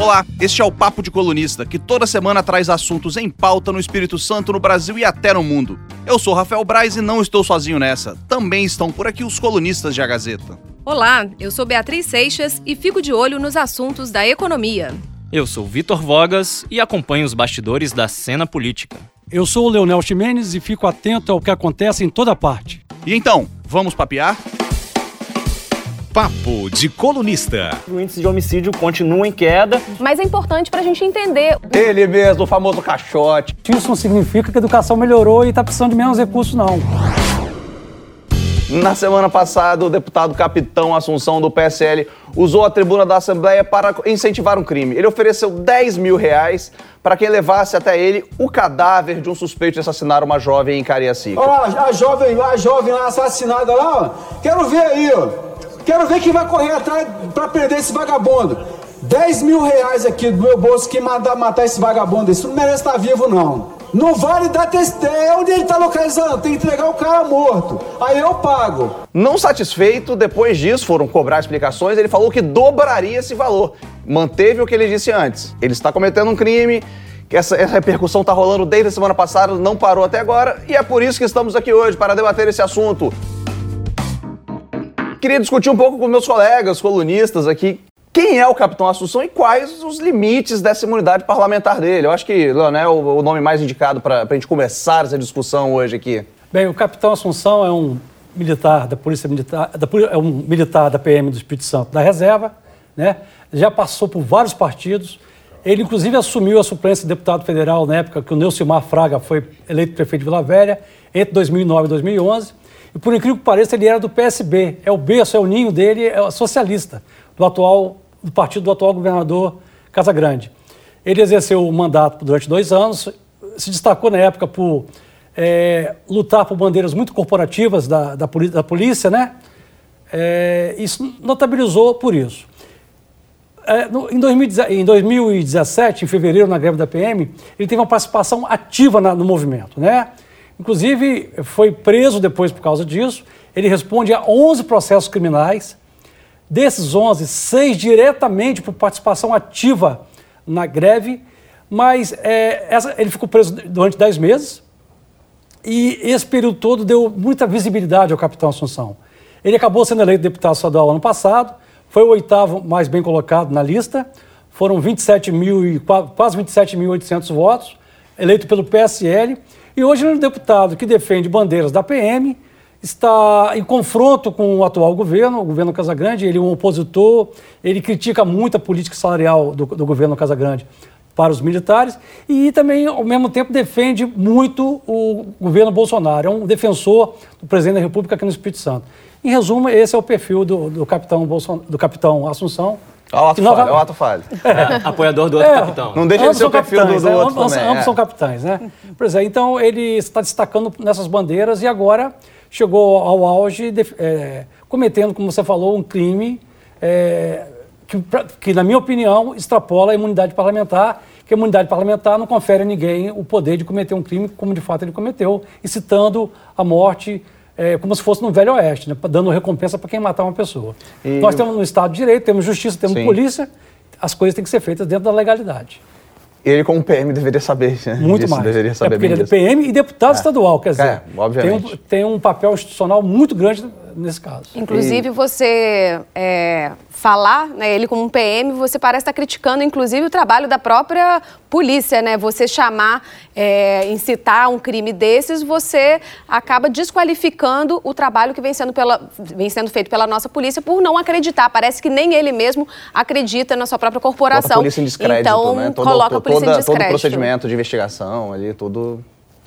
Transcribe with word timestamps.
Olá, 0.00 0.24
este 0.40 0.62
é 0.62 0.64
o 0.64 0.70
Papo 0.70 1.02
de 1.02 1.10
Colunista, 1.10 1.66
que 1.66 1.76
toda 1.76 2.06
semana 2.06 2.40
traz 2.40 2.70
assuntos 2.70 3.16
em 3.16 3.28
pauta 3.28 3.72
no 3.72 3.80
Espírito 3.80 4.16
Santo, 4.16 4.52
no 4.52 4.60
Brasil 4.60 4.96
e 4.96 5.04
até 5.04 5.34
no 5.34 5.42
mundo. 5.42 5.76
Eu 6.06 6.20
sou 6.20 6.34
Rafael 6.34 6.64
Braz 6.64 6.96
e 6.96 7.00
não 7.00 7.20
estou 7.20 7.42
sozinho 7.42 7.80
nessa. 7.80 8.16
Também 8.28 8.64
estão 8.64 8.92
por 8.92 9.08
aqui 9.08 9.24
os 9.24 9.40
colunistas 9.40 9.96
de 9.96 10.00
A 10.00 10.06
Gazeta. 10.06 10.56
Olá, 10.84 11.28
eu 11.40 11.50
sou 11.50 11.66
Beatriz 11.66 12.06
Seixas 12.06 12.62
e 12.64 12.76
fico 12.76 13.02
de 13.02 13.12
olho 13.12 13.40
nos 13.40 13.56
assuntos 13.56 14.12
da 14.12 14.24
economia. 14.24 14.94
Eu 15.32 15.48
sou 15.48 15.66
Vitor 15.66 16.00
Vogas 16.00 16.64
e 16.70 16.80
acompanho 16.80 17.26
os 17.26 17.34
bastidores 17.34 17.92
da 17.92 18.06
cena 18.06 18.46
política. 18.46 18.96
Eu 19.28 19.44
sou 19.44 19.66
o 19.66 19.68
Leonel 19.68 20.00
Ximenes 20.00 20.54
e 20.54 20.60
fico 20.60 20.86
atento 20.86 21.32
ao 21.32 21.40
que 21.40 21.50
acontece 21.50 22.04
em 22.04 22.08
toda 22.08 22.36
parte. 22.36 22.86
E 23.04 23.14
então, 23.14 23.48
vamos 23.66 23.96
papear? 23.96 24.38
Papo 26.12 26.70
de 26.70 26.88
Colunista. 26.88 27.76
O 27.86 28.00
índice 28.00 28.20
de 28.20 28.26
homicídio 28.26 28.72
continua 28.72 29.26
em 29.26 29.32
queda. 29.32 29.80
Mas 29.98 30.18
é 30.18 30.22
importante 30.22 30.70
para 30.70 30.80
a 30.80 30.82
gente 30.82 31.04
entender. 31.04 31.56
Ele 31.72 32.06
mesmo, 32.06 32.44
o 32.44 32.46
famoso 32.46 32.82
caixote. 32.82 33.56
Isso 33.68 33.88
não 33.88 33.96
significa 33.96 34.50
que 34.50 34.58
a 34.58 34.60
educação 34.60 34.96
melhorou 34.96 35.44
e 35.44 35.50
está 35.50 35.62
precisando 35.62 35.90
de 35.90 35.96
menos 35.96 36.18
recursos, 36.18 36.54
não. 36.54 36.78
Na 38.70 38.94
semana 38.94 39.30
passada, 39.30 39.84
o 39.86 39.88
deputado 39.88 40.34
capitão 40.34 40.94
Assunção 40.94 41.40
do 41.40 41.50
PSL 41.50 42.06
usou 42.36 42.66
a 42.66 42.70
tribuna 42.70 43.06
da 43.06 43.16
Assembleia 43.16 43.64
para 43.64 43.94
incentivar 44.04 44.58
um 44.58 44.62
crime. 44.62 44.94
Ele 44.94 45.06
ofereceu 45.06 45.48
10 45.48 45.96
mil 45.96 46.16
reais 46.16 46.70
para 47.02 47.16
quem 47.16 47.30
levasse 47.30 47.76
até 47.76 47.98
ele 47.98 48.26
o 48.38 48.50
cadáver 48.50 49.22
de 49.22 49.30
um 49.30 49.34
suspeito 49.34 49.74
de 49.74 49.80
assassinar 49.80 50.22
uma 50.22 50.38
jovem 50.38 50.78
em 50.78 50.84
Cariacica. 50.84 51.40
Ó, 51.40 51.64
a 51.64 51.92
jovem, 51.92 52.38
a 52.38 52.56
jovem 52.58 52.92
lá 52.92 53.06
assassinada 53.06 53.74
lá, 53.74 54.02
ó. 54.02 54.40
Quero 54.42 54.68
ver 54.68 54.82
aí, 54.82 55.12
ó. 55.14 55.47
Quero 55.88 56.06
ver 56.06 56.20
quem 56.20 56.34
vai 56.34 56.46
correr 56.46 56.72
atrás 56.72 57.08
para 57.34 57.48
prender 57.48 57.78
esse 57.78 57.94
vagabundo. 57.94 58.58
10 59.00 59.42
mil 59.42 59.62
reais 59.62 60.04
aqui 60.04 60.30
do 60.30 60.42
meu 60.42 60.58
bolso, 60.58 60.86
quem 60.86 61.00
mandar 61.00 61.34
matar 61.34 61.64
esse 61.64 61.80
vagabundo, 61.80 62.30
isso 62.30 62.46
não 62.46 62.54
merece 62.54 62.82
estar 62.82 62.98
vivo, 62.98 63.26
não. 63.26 63.72
Não 63.94 64.14
vale 64.14 64.50
dar 64.50 64.66
testemunho. 64.66 65.38
Onde 65.38 65.50
ele 65.50 65.62
está 65.62 65.78
localizando? 65.78 66.42
Tem 66.42 66.58
que 66.58 66.66
entregar 66.66 66.90
o 66.90 66.92
cara 66.92 67.24
morto. 67.24 67.80
Aí 68.02 68.18
eu 68.18 68.34
pago. 68.34 68.96
Não 69.14 69.38
satisfeito, 69.38 70.14
depois 70.14 70.58
disso 70.58 70.84
foram 70.84 71.08
cobrar 71.08 71.40
explicações. 71.40 71.96
Ele 71.96 72.06
falou 72.06 72.30
que 72.30 72.42
dobraria 72.42 73.20
esse 73.20 73.34
valor. 73.34 73.72
Manteve 74.06 74.60
o 74.60 74.66
que 74.66 74.74
ele 74.74 74.88
disse 74.88 75.10
antes. 75.10 75.56
Ele 75.62 75.72
está 75.72 75.90
cometendo 75.90 76.30
um 76.30 76.36
crime. 76.36 76.82
Que 77.30 77.36
essa, 77.38 77.56
essa 77.56 77.72
repercussão 77.72 78.20
está 78.20 78.34
rolando 78.34 78.66
desde 78.66 78.88
a 78.88 78.90
semana 78.90 79.14
passada, 79.14 79.54
não 79.54 79.74
parou 79.74 80.04
até 80.04 80.18
agora, 80.18 80.62
e 80.66 80.74
é 80.74 80.82
por 80.82 81.02
isso 81.02 81.18
que 81.18 81.24
estamos 81.26 81.54
aqui 81.54 81.74
hoje 81.74 81.94
para 81.94 82.14
debater 82.14 82.48
esse 82.48 82.62
assunto. 82.62 83.12
Queria 85.20 85.40
discutir 85.40 85.68
um 85.68 85.76
pouco 85.76 85.98
com 85.98 86.06
meus 86.06 86.26
colegas 86.26 86.80
colunistas 86.80 87.48
aqui 87.48 87.80
quem 88.12 88.38
é 88.38 88.46
o 88.46 88.54
capitão 88.54 88.86
Assunção 88.86 89.22
e 89.22 89.28
quais 89.28 89.82
os 89.82 89.98
limites 89.98 90.60
dessa 90.60 90.86
imunidade 90.86 91.24
parlamentar 91.24 91.80
dele. 91.80 92.06
Eu 92.06 92.10
acho 92.10 92.24
que, 92.24 92.52
Leonel, 92.52 92.98
o 92.98 93.22
nome 93.22 93.40
mais 93.40 93.60
indicado 93.60 94.00
para 94.00 94.22
a 94.22 94.34
gente 94.34 94.46
começar 94.46 95.04
essa 95.04 95.18
discussão 95.18 95.74
hoje 95.74 95.96
aqui. 95.96 96.24
Bem, 96.52 96.66
o 96.66 96.74
capitão 96.74 97.12
Assunção 97.12 97.64
é 97.64 97.70
um 97.70 97.96
militar 98.34 98.86
da 98.86 98.96
Polícia 98.96 99.28
Militar, 99.28 99.70
da, 99.76 99.88
é 100.10 100.16
um 100.16 100.22
militar 100.22 100.88
da 100.88 100.98
PM 100.98 101.30
do 101.30 101.36
Espírito 101.36 101.64
Santo 101.64 101.92
da 101.92 102.00
Reserva, 102.00 102.52
né? 102.96 103.16
já 103.52 103.70
passou 103.70 104.08
por 104.08 104.22
vários 104.22 104.54
partidos. 104.54 105.18
Ele, 105.64 105.82
inclusive, 105.82 106.16
assumiu 106.16 106.60
a 106.60 106.64
suplência 106.64 107.02
de 107.02 107.08
deputado 107.08 107.44
federal 107.44 107.86
na 107.86 107.96
época 107.96 108.22
que 108.22 108.32
o 108.32 108.36
Neucimar 108.36 108.82
Fraga 108.82 109.18
foi 109.18 109.44
eleito 109.68 109.94
prefeito 109.94 110.20
de 110.20 110.24
Vila 110.24 110.42
Velha, 110.42 110.80
entre 111.14 111.34
2009 111.34 111.86
e 111.86 111.88
2011. 111.88 112.52
Por 113.00 113.14
incrível 113.14 113.36
que 113.36 113.44
pareça, 113.44 113.76
ele 113.76 113.86
era 113.86 114.00
do 114.00 114.08
PSB. 114.08 114.78
É 114.84 114.90
o 114.90 114.96
berço, 114.96 115.36
é 115.36 115.40
o 115.40 115.46
ninho 115.46 115.70
dele, 115.70 116.06
é 116.06 116.30
socialista, 116.30 117.02
do 117.36 117.44
atual, 117.44 117.98
do 118.22 118.32
partido 118.32 118.64
do 118.64 118.70
atual 118.70 118.94
governador 118.94 119.58
Casagrande. 119.92 120.50
Ele 121.04 121.20
exerceu 121.20 121.66
o 121.66 121.72
mandato 121.72 122.24
durante 122.24 122.48
dois 122.48 122.72
anos, 122.72 123.08
se 123.56 123.70
destacou 123.70 124.10
na 124.10 124.18
época 124.18 124.46
por 124.46 124.84
é, 125.36 125.94
lutar 126.08 126.44
por 126.44 126.56
bandeiras 126.56 126.92
muito 126.92 127.14
corporativas 127.14 127.86
da, 127.86 128.16
da, 128.16 128.26
da 128.26 128.62
polícia, 128.62 129.08
né? 129.10 129.36
É, 130.12 130.74
isso 130.78 131.14
notabilizou 131.20 131.94
por 131.94 132.14
isso. 132.14 132.46
É, 133.66 133.86
no, 133.86 134.10
em, 134.10 134.18
2017, 134.18 134.74
em, 134.74 134.84
2017, 134.84 136.04
em 136.04 136.08
fevereiro, 136.08 136.48
na 136.48 136.58
greve 136.58 136.76
da 136.76 136.86
PM, 136.86 137.30
ele 137.58 137.68
teve 137.68 137.76
uma 137.76 137.86
participação 137.86 138.46
ativa 138.46 139.00
na, 139.00 139.14
no 139.14 139.24
movimento, 139.24 139.78
né? 139.78 140.08
Inclusive, 140.58 141.30
foi 141.44 141.70
preso 141.70 142.18
depois 142.18 142.50
por 142.50 142.60
causa 142.60 142.84
disso. 142.84 143.24
Ele 143.54 143.68
responde 143.68 144.12
a 144.12 144.22
11 144.22 144.64
processos 144.64 145.08
criminais. 145.08 145.76
Desses 146.50 146.94
11, 146.94 147.26
seis 147.26 147.76
diretamente 147.76 148.62
por 148.62 148.72
participação 148.72 149.34
ativa 149.34 150.06
na 150.46 150.64
greve, 150.64 151.22
mas 151.68 152.12
é, 152.22 152.66
essa, 152.70 152.94
ele 152.96 153.10
ficou 153.10 153.28
preso 153.28 153.54
durante 153.66 153.98
10 153.98 154.16
meses. 154.16 154.62
E 155.62 156.00
esse 156.02 156.24
período 156.24 156.56
todo 156.56 156.84
deu 156.84 157.10
muita 157.10 157.46
visibilidade 157.46 158.12
ao 158.12 158.18
capitão 158.18 158.48
Assunção. 158.48 158.96
Ele 159.44 159.56
acabou 159.56 159.84
sendo 159.84 160.00
eleito 160.00 160.22
deputado 160.22 160.54
estadual 160.54 160.90
ano 160.90 161.00
passado, 161.00 161.54
foi 161.90 162.02
o 162.02 162.08
oitavo 162.08 162.66
mais 162.66 162.88
bem 162.88 163.02
colocado 163.02 163.52
na 163.52 163.62
lista, 163.62 164.06
foram 164.50 164.80
27 164.80 165.30
mil, 165.30 165.80
quase 166.16 166.36
27.800 166.36 167.32
votos, 167.32 167.76
eleito 168.18 168.46
pelo 168.46 168.64
PSL 168.64 169.36
e 169.78 169.84
hoje 169.84 170.02
ele 170.04 170.14
é 170.14 170.16
um 170.16 170.18
deputado 170.18 170.76
que 170.76 170.84
defende 170.84 171.28
bandeiras 171.28 171.70
da 171.70 171.84
PM, 171.84 172.36
está 172.82 173.52
em 173.54 173.62
confronto 173.62 174.32
com 174.32 174.58
o 174.58 174.64
atual 174.64 174.92
governo, 174.96 175.40
o 175.40 175.44
governo 175.44 175.72
Casagrande, 175.72 176.26
ele 176.26 176.36
é 176.36 176.40
um 176.40 176.50
opositor, 176.50 177.28
ele 177.62 177.80
critica 177.80 178.24
muito 178.24 178.56
a 178.56 178.60
política 178.60 178.96
salarial 178.96 179.54
do, 179.54 179.66
do 179.66 179.86
governo 179.86 180.16
Casagrande 180.16 180.66
para 181.14 181.30
os 181.30 181.40
militares 181.40 181.96
e 182.28 182.50
também, 182.50 182.88
ao 182.88 183.04
mesmo 183.04 183.28
tempo, 183.28 183.52
defende 183.52 184.04
muito 184.04 184.82
o 184.84 185.26
governo 185.40 185.70
Bolsonaro, 185.70 186.26
é 186.26 186.30
um 186.30 186.44
defensor 186.44 187.14
do 187.40 187.46
presidente 187.46 187.74
da 187.76 187.80
República 187.80 188.16
aqui 188.16 188.24
no 188.24 188.32
Espírito 188.32 188.58
Santo. 188.58 188.84
Em 189.22 189.30
resumo, 189.30 189.68
esse 189.68 189.94
é 189.94 189.98
o 189.98 190.02
perfil 190.02 190.44
do, 190.44 190.70
do 190.70 190.84
capitão, 190.84 191.24
Bolson, 191.24 191.60
do 191.68 191.78
capitão 191.78 192.26
Assunção, 192.26 192.78
Olha 193.12 193.22
o 193.22 193.28
ato 193.28 193.42
nova... 193.42 193.56
falho, 193.56 193.68
é 193.68 193.72
o 193.72 193.76
ato 193.76 193.94
falho. 193.94 194.22
É, 194.44 194.88
apoiador 194.88 195.30
do 195.30 195.38
outro 195.38 195.52
é, 195.52 195.58
capitão. 195.60 195.94
Não 195.94 196.06
deixa 196.06 196.30
de 196.30 196.36
ser 196.36 196.44
o 196.44 196.50
perfil 196.50 196.78
capitães, 196.78 197.02
do, 197.02 197.08
do 197.08 197.14
né? 197.14 197.16
outro 197.24 197.40
ambos, 197.40 197.52
também. 197.52 197.68
Ambos 197.68 197.80
é. 197.80 197.84
são 197.84 197.94
capitães, 197.94 198.44
né? 198.44 198.70
Por 198.96 199.06
exemplo, 199.06 199.26
então 199.26 199.60
ele 199.60 199.96
está 199.96 200.20
destacando 200.20 200.72
nessas 200.78 201.06
bandeiras 201.06 201.62
e 201.62 201.66
agora 201.66 202.14
chegou 202.50 202.98
ao 202.98 203.24
auge, 203.24 203.70
de, 203.70 203.86
é, 203.98 204.46
cometendo, 204.68 205.14
como 205.14 205.30
você 205.30 205.42
falou, 205.42 205.76
um 205.76 205.82
crime 205.82 206.40
é, 206.80 207.46
que, 207.86 208.02
que, 208.40 208.52
na 208.52 208.62
minha 208.62 208.78
opinião, 208.78 209.34
extrapola 209.34 209.92
a 209.92 209.94
imunidade 209.94 210.34
parlamentar, 210.34 211.02
que 211.26 211.34
a 211.34 211.36
imunidade 211.36 211.68
parlamentar 211.68 212.18
não 212.18 212.26
confere 212.26 212.62
a 212.62 212.66
ninguém 212.66 213.10
o 213.10 213.24
poder 213.24 213.56
de 213.56 213.64
cometer 213.64 213.94
um 213.94 214.02
crime 214.02 214.28
como 214.28 214.54
de 214.54 214.60
fato 214.60 214.82
ele 214.84 214.92
cometeu, 214.92 215.42
incitando 215.64 216.30
a 216.56 216.62
morte 216.62 217.22
é, 217.58 217.76
como 217.76 217.94
se 217.94 218.02
fosse 218.02 218.22
no 218.22 218.30
Velho 218.30 218.54
Oeste, 218.54 218.88
né, 218.88 218.96
dando 219.10 219.30
recompensa 219.30 219.76
para 219.76 219.90
quem 219.90 219.98
matar 219.98 220.22
uma 220.22 220.32
pessoa. 220.32 220.76
E... 221.04 221.18
Nós 221.18 221.34
temos 221.34 221.56
no 221.56 221.62
Estado 221.62 221.90
de 221.90 221.98
Direito, 221.98 222.24
temos 222.24 222.44
justiça, 222.44 222.78
temos 222.78 222.96
Sim. 222.96 223.04
polícia, 223.04 223.50
as 224.00 224.14
coisas 224.14 224.34
têm 224.36 224.44
que 224.44 224.50
ser 224.50 224.60
feitas 224.60 224.86
dentro 224.86 225.04
da 225.04 225.10
legalidade. 225.10 225.80
Ele, 226.44 226.62
como 226.62 226.82
PM, 226.84 227.12
deveria 227.12 227.40
saber. 227.40 227.76
Né? 227.84 227.94
Muito 227.94 228.20
disso, 228.22 228.30
mais. 228.30 228.44
Deveria 228.44 228.72
saber 228.74 228.94
é 228.94 228.98
porque 228.98 229.12
ele 229.12 229.22
é 229.22 229.26
PM 229.26 229.68
e 229.68 229.72
deputado 229.72 230.14
é. 230.14 230.16
estadual, 230.16 230.60
quer 230.60 230.70
dizer, 230.70 230.84
é, 230.84 231.02
obviamente. 231.16 231.62
Tem, 231.62 231.74
um, 231.74 231.76
tem 231.88 232.04
um 232.04 232.20
papel 232.20 232.54
institucional 232.54 233.02
muito 233.02 233.34
grande 233.34 233.66
nesse 233.96 234.20
caso. 234.20 234.50
Inclusive, 234.54 235.08
e... 235.08 235.10
você 235.10 236.00
é, 236.14 236.70
falar, 236.98 237.46
né, 237.46 237.72
ele 237.72 237.86
como 237.86 238.02
um 238.02 238.08
PM, 238.08 238.50
você 238.50 238.76
parece 238.76 239.02
estar 239.02 239.12
criticando, 239.12 239.62
inclusive, 239.62 240.04
o 240.04 240.10
trabalho 240.10 240.48
da 240.48 240.58
própria 240.58 241.22
polícia, 241.48 242.02
né? 242.02 242.16
Você 242.16 242.48
chamar, 242.48 243.04
é, 243.36 243.88
incitar 243.88 244.50
um 244.50 244.58
crime 244.58 244.92
desses, 244.92 245.40
você 245.40 246.00
acaba 246.26 246.68
desqualificando 246.68 247.80
o 247.84 247.94
trabalho 247.94 248.34
que 248.34 248.40
vem 248.40 248.52
sendo, 248.52 248.72
pela, 248.72 249.08
vem 249.16 249.48
sendo 249.48 249.70
feito 249.70 249.88
pela 249.88 250.08
nossa 250.08 250.28
polícia 250.28 250.60
por 250.60 250.82
não 250.82 250.98
acreditar. 250.98 251.48
Parece 251.50 251.80
que 251.80 251.88
nem 251.88 252.14
ele 252.14 252.32
mesmo 252.32 252.66
acredita 252.92 253.54
na 253.54 253.64
sua 253.64 253.78
própria 253.78 254.00
corporação. 254.00 254.48
Coloca 254.48 254.54
a 254.54 254.62
polícia 254.62 254.80
em 254.80 254.84
descrédito, 254.84 255.20
então, 255.20 255.54
né? 255.54 255.70
Todo, 255.70 255.86
coloca 255.86 256.16
a 256.16 256.20
polícia 256.20 256.40
toda, 256.40 256.52
em 256.52 256.56
descrédito. 256.56 256.84
Todo 256.84 257.00
procedimento 257.00 257.46
de 257.46 257.54
investigação 257.54 258.32
ali, 258.32 258.52
tudo 258.52 259.04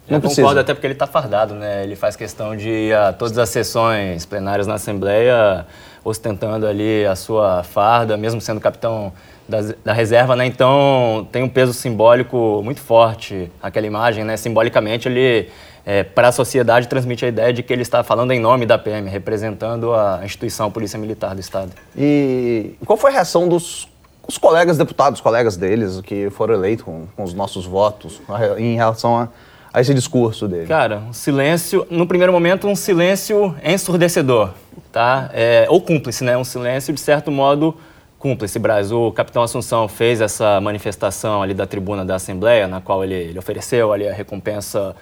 não 0.07 0.17
eu 0.17 0.21
concordo 0.21 0.59
até 0.59 0.73
porque 0.73 0.87
ele 0.87 0.93
está 0.93 1.07
fardado, 1.07 1.53
né? 1.53 1.83
Ele 1.83 1.95
faz 1.95 2.15
questão 2.15 2.55
de 2.55 2.69
ir 2.69 2.95
a 2.95 3.13
todas 3.13 3.37
as 3.37 3.49
sessões 3.49 4.25
plenárias 4.25 4.67
na 4.67 4.75
Assembleia 4.75 5.65
ostentando 6.03 6.65
ali 6.65 7.05
a 7.05 7.15
sua 7.15 7.63
farda, 7.63 8.17
mesmo 8.17 8.41
sendo 8.41 8.59
capitão 8.59 9.13
da, 9.47 9.59
da, 9.83 9.93
reserva, 9.93 10.35
né? 10.35 10.45
Então 10.45 11.27
tem 11.31 11.43
um 11.43 11.49
peso 11.49 11.73
simbólico 11.73 12.61
muito 12.63 12.79
forte 12.79 13.51
aquela 13.61 13.85
imagem, 13.85 14.23
né? 14.23 14.37
Simbolicamente 14.37 15.07
ele 15.07 15.49
é, 15.85 16.03
para 16.03 16.29
a 16.29 16.31
sociedade 16.31 16.87
transmite 16.87 17.25
a 17.25 17.27
ideia 17.27 17.53
de 17.53 17.63
que 17.63 17.71
ele 17.71 17.81
está 17.81 18.03
falando 18.03 18.31
em 18.31 18.39
nome 18.39 18.65
da 18.65 18.77
PM, 18.77 19.09
representando 19.09 19.93
a 19.93 20.21
instituição 20.23 20.71
Polícia 20.71 20.97
Militar 20.97 21.33
do 21.33 21.41
Estado. 21.41 21.71
E 21.97 22.75
qual 22.85 22.97
foi 22.97 23.11
a 23.11 23.13
reação 23.13 23.47
dos 23.47 23.89
os 24.27 24.37
colegas 24.37 24.77
deputados, 24.77 25.19
colegas 25.19 25.57
deles 25.57 25.99
que 26.01 26.29
foram 26.29 26.53
eleitos 26.53 26.85
com, 26.85 27.07
com 27.15 27.23
os 27.23 27.33
nossos 27.33 27.65
votos 27.65 28.21
em 28.57 28.75
relação 28.75 29.17
a 29.17 29.27
a 29.73 29.79
esse 29.81 29.93
discurso 29.93 30.47
dele? 30.47 30.67
Cara, 30.67 30.97
um 30.97 31.13
silêncio, 31.13 31.87
no 31.89 32.05
primeiro 32.05 32.33
momento, 32.33 32.67
um 32.67 32.75
silêncio 32.75 33.55
ensurdecedor, 33.63 34.51
tá? 34.91 35.29
É, 35.33 35.65
ou 35.69 35.81
cúmplice, 35.81 36.23
né? 36.23 36.37
Um 36.37 36.43
silêncio, 36.43 36.93
de 36.93 36.99
certo 36.99 37.31
modo, 37.31 37.75
cúmplice, 38.19 38.59
Braz. 38.59 38.91
O 38.91 39.11
capitão 39.11 39.43
Assunção 39.43 39.87
fez 39.87 40.21
essa 40.21 40.59
manifestação 40.59 41.41
ali 41.41 41.53
da 41.53 41.65
tribuna 41.65 42.03
da 42.03 42.15
Assembleia, 42.15 42.67
na 42.67 42.81
qual 42.81 43.03
ele, 43.03 43.15
ele 43.15 43.39
ofereceu 43.39 43.93
ali 43.93 44.07
a 44.07 44.13
recompensa 44.13 44.95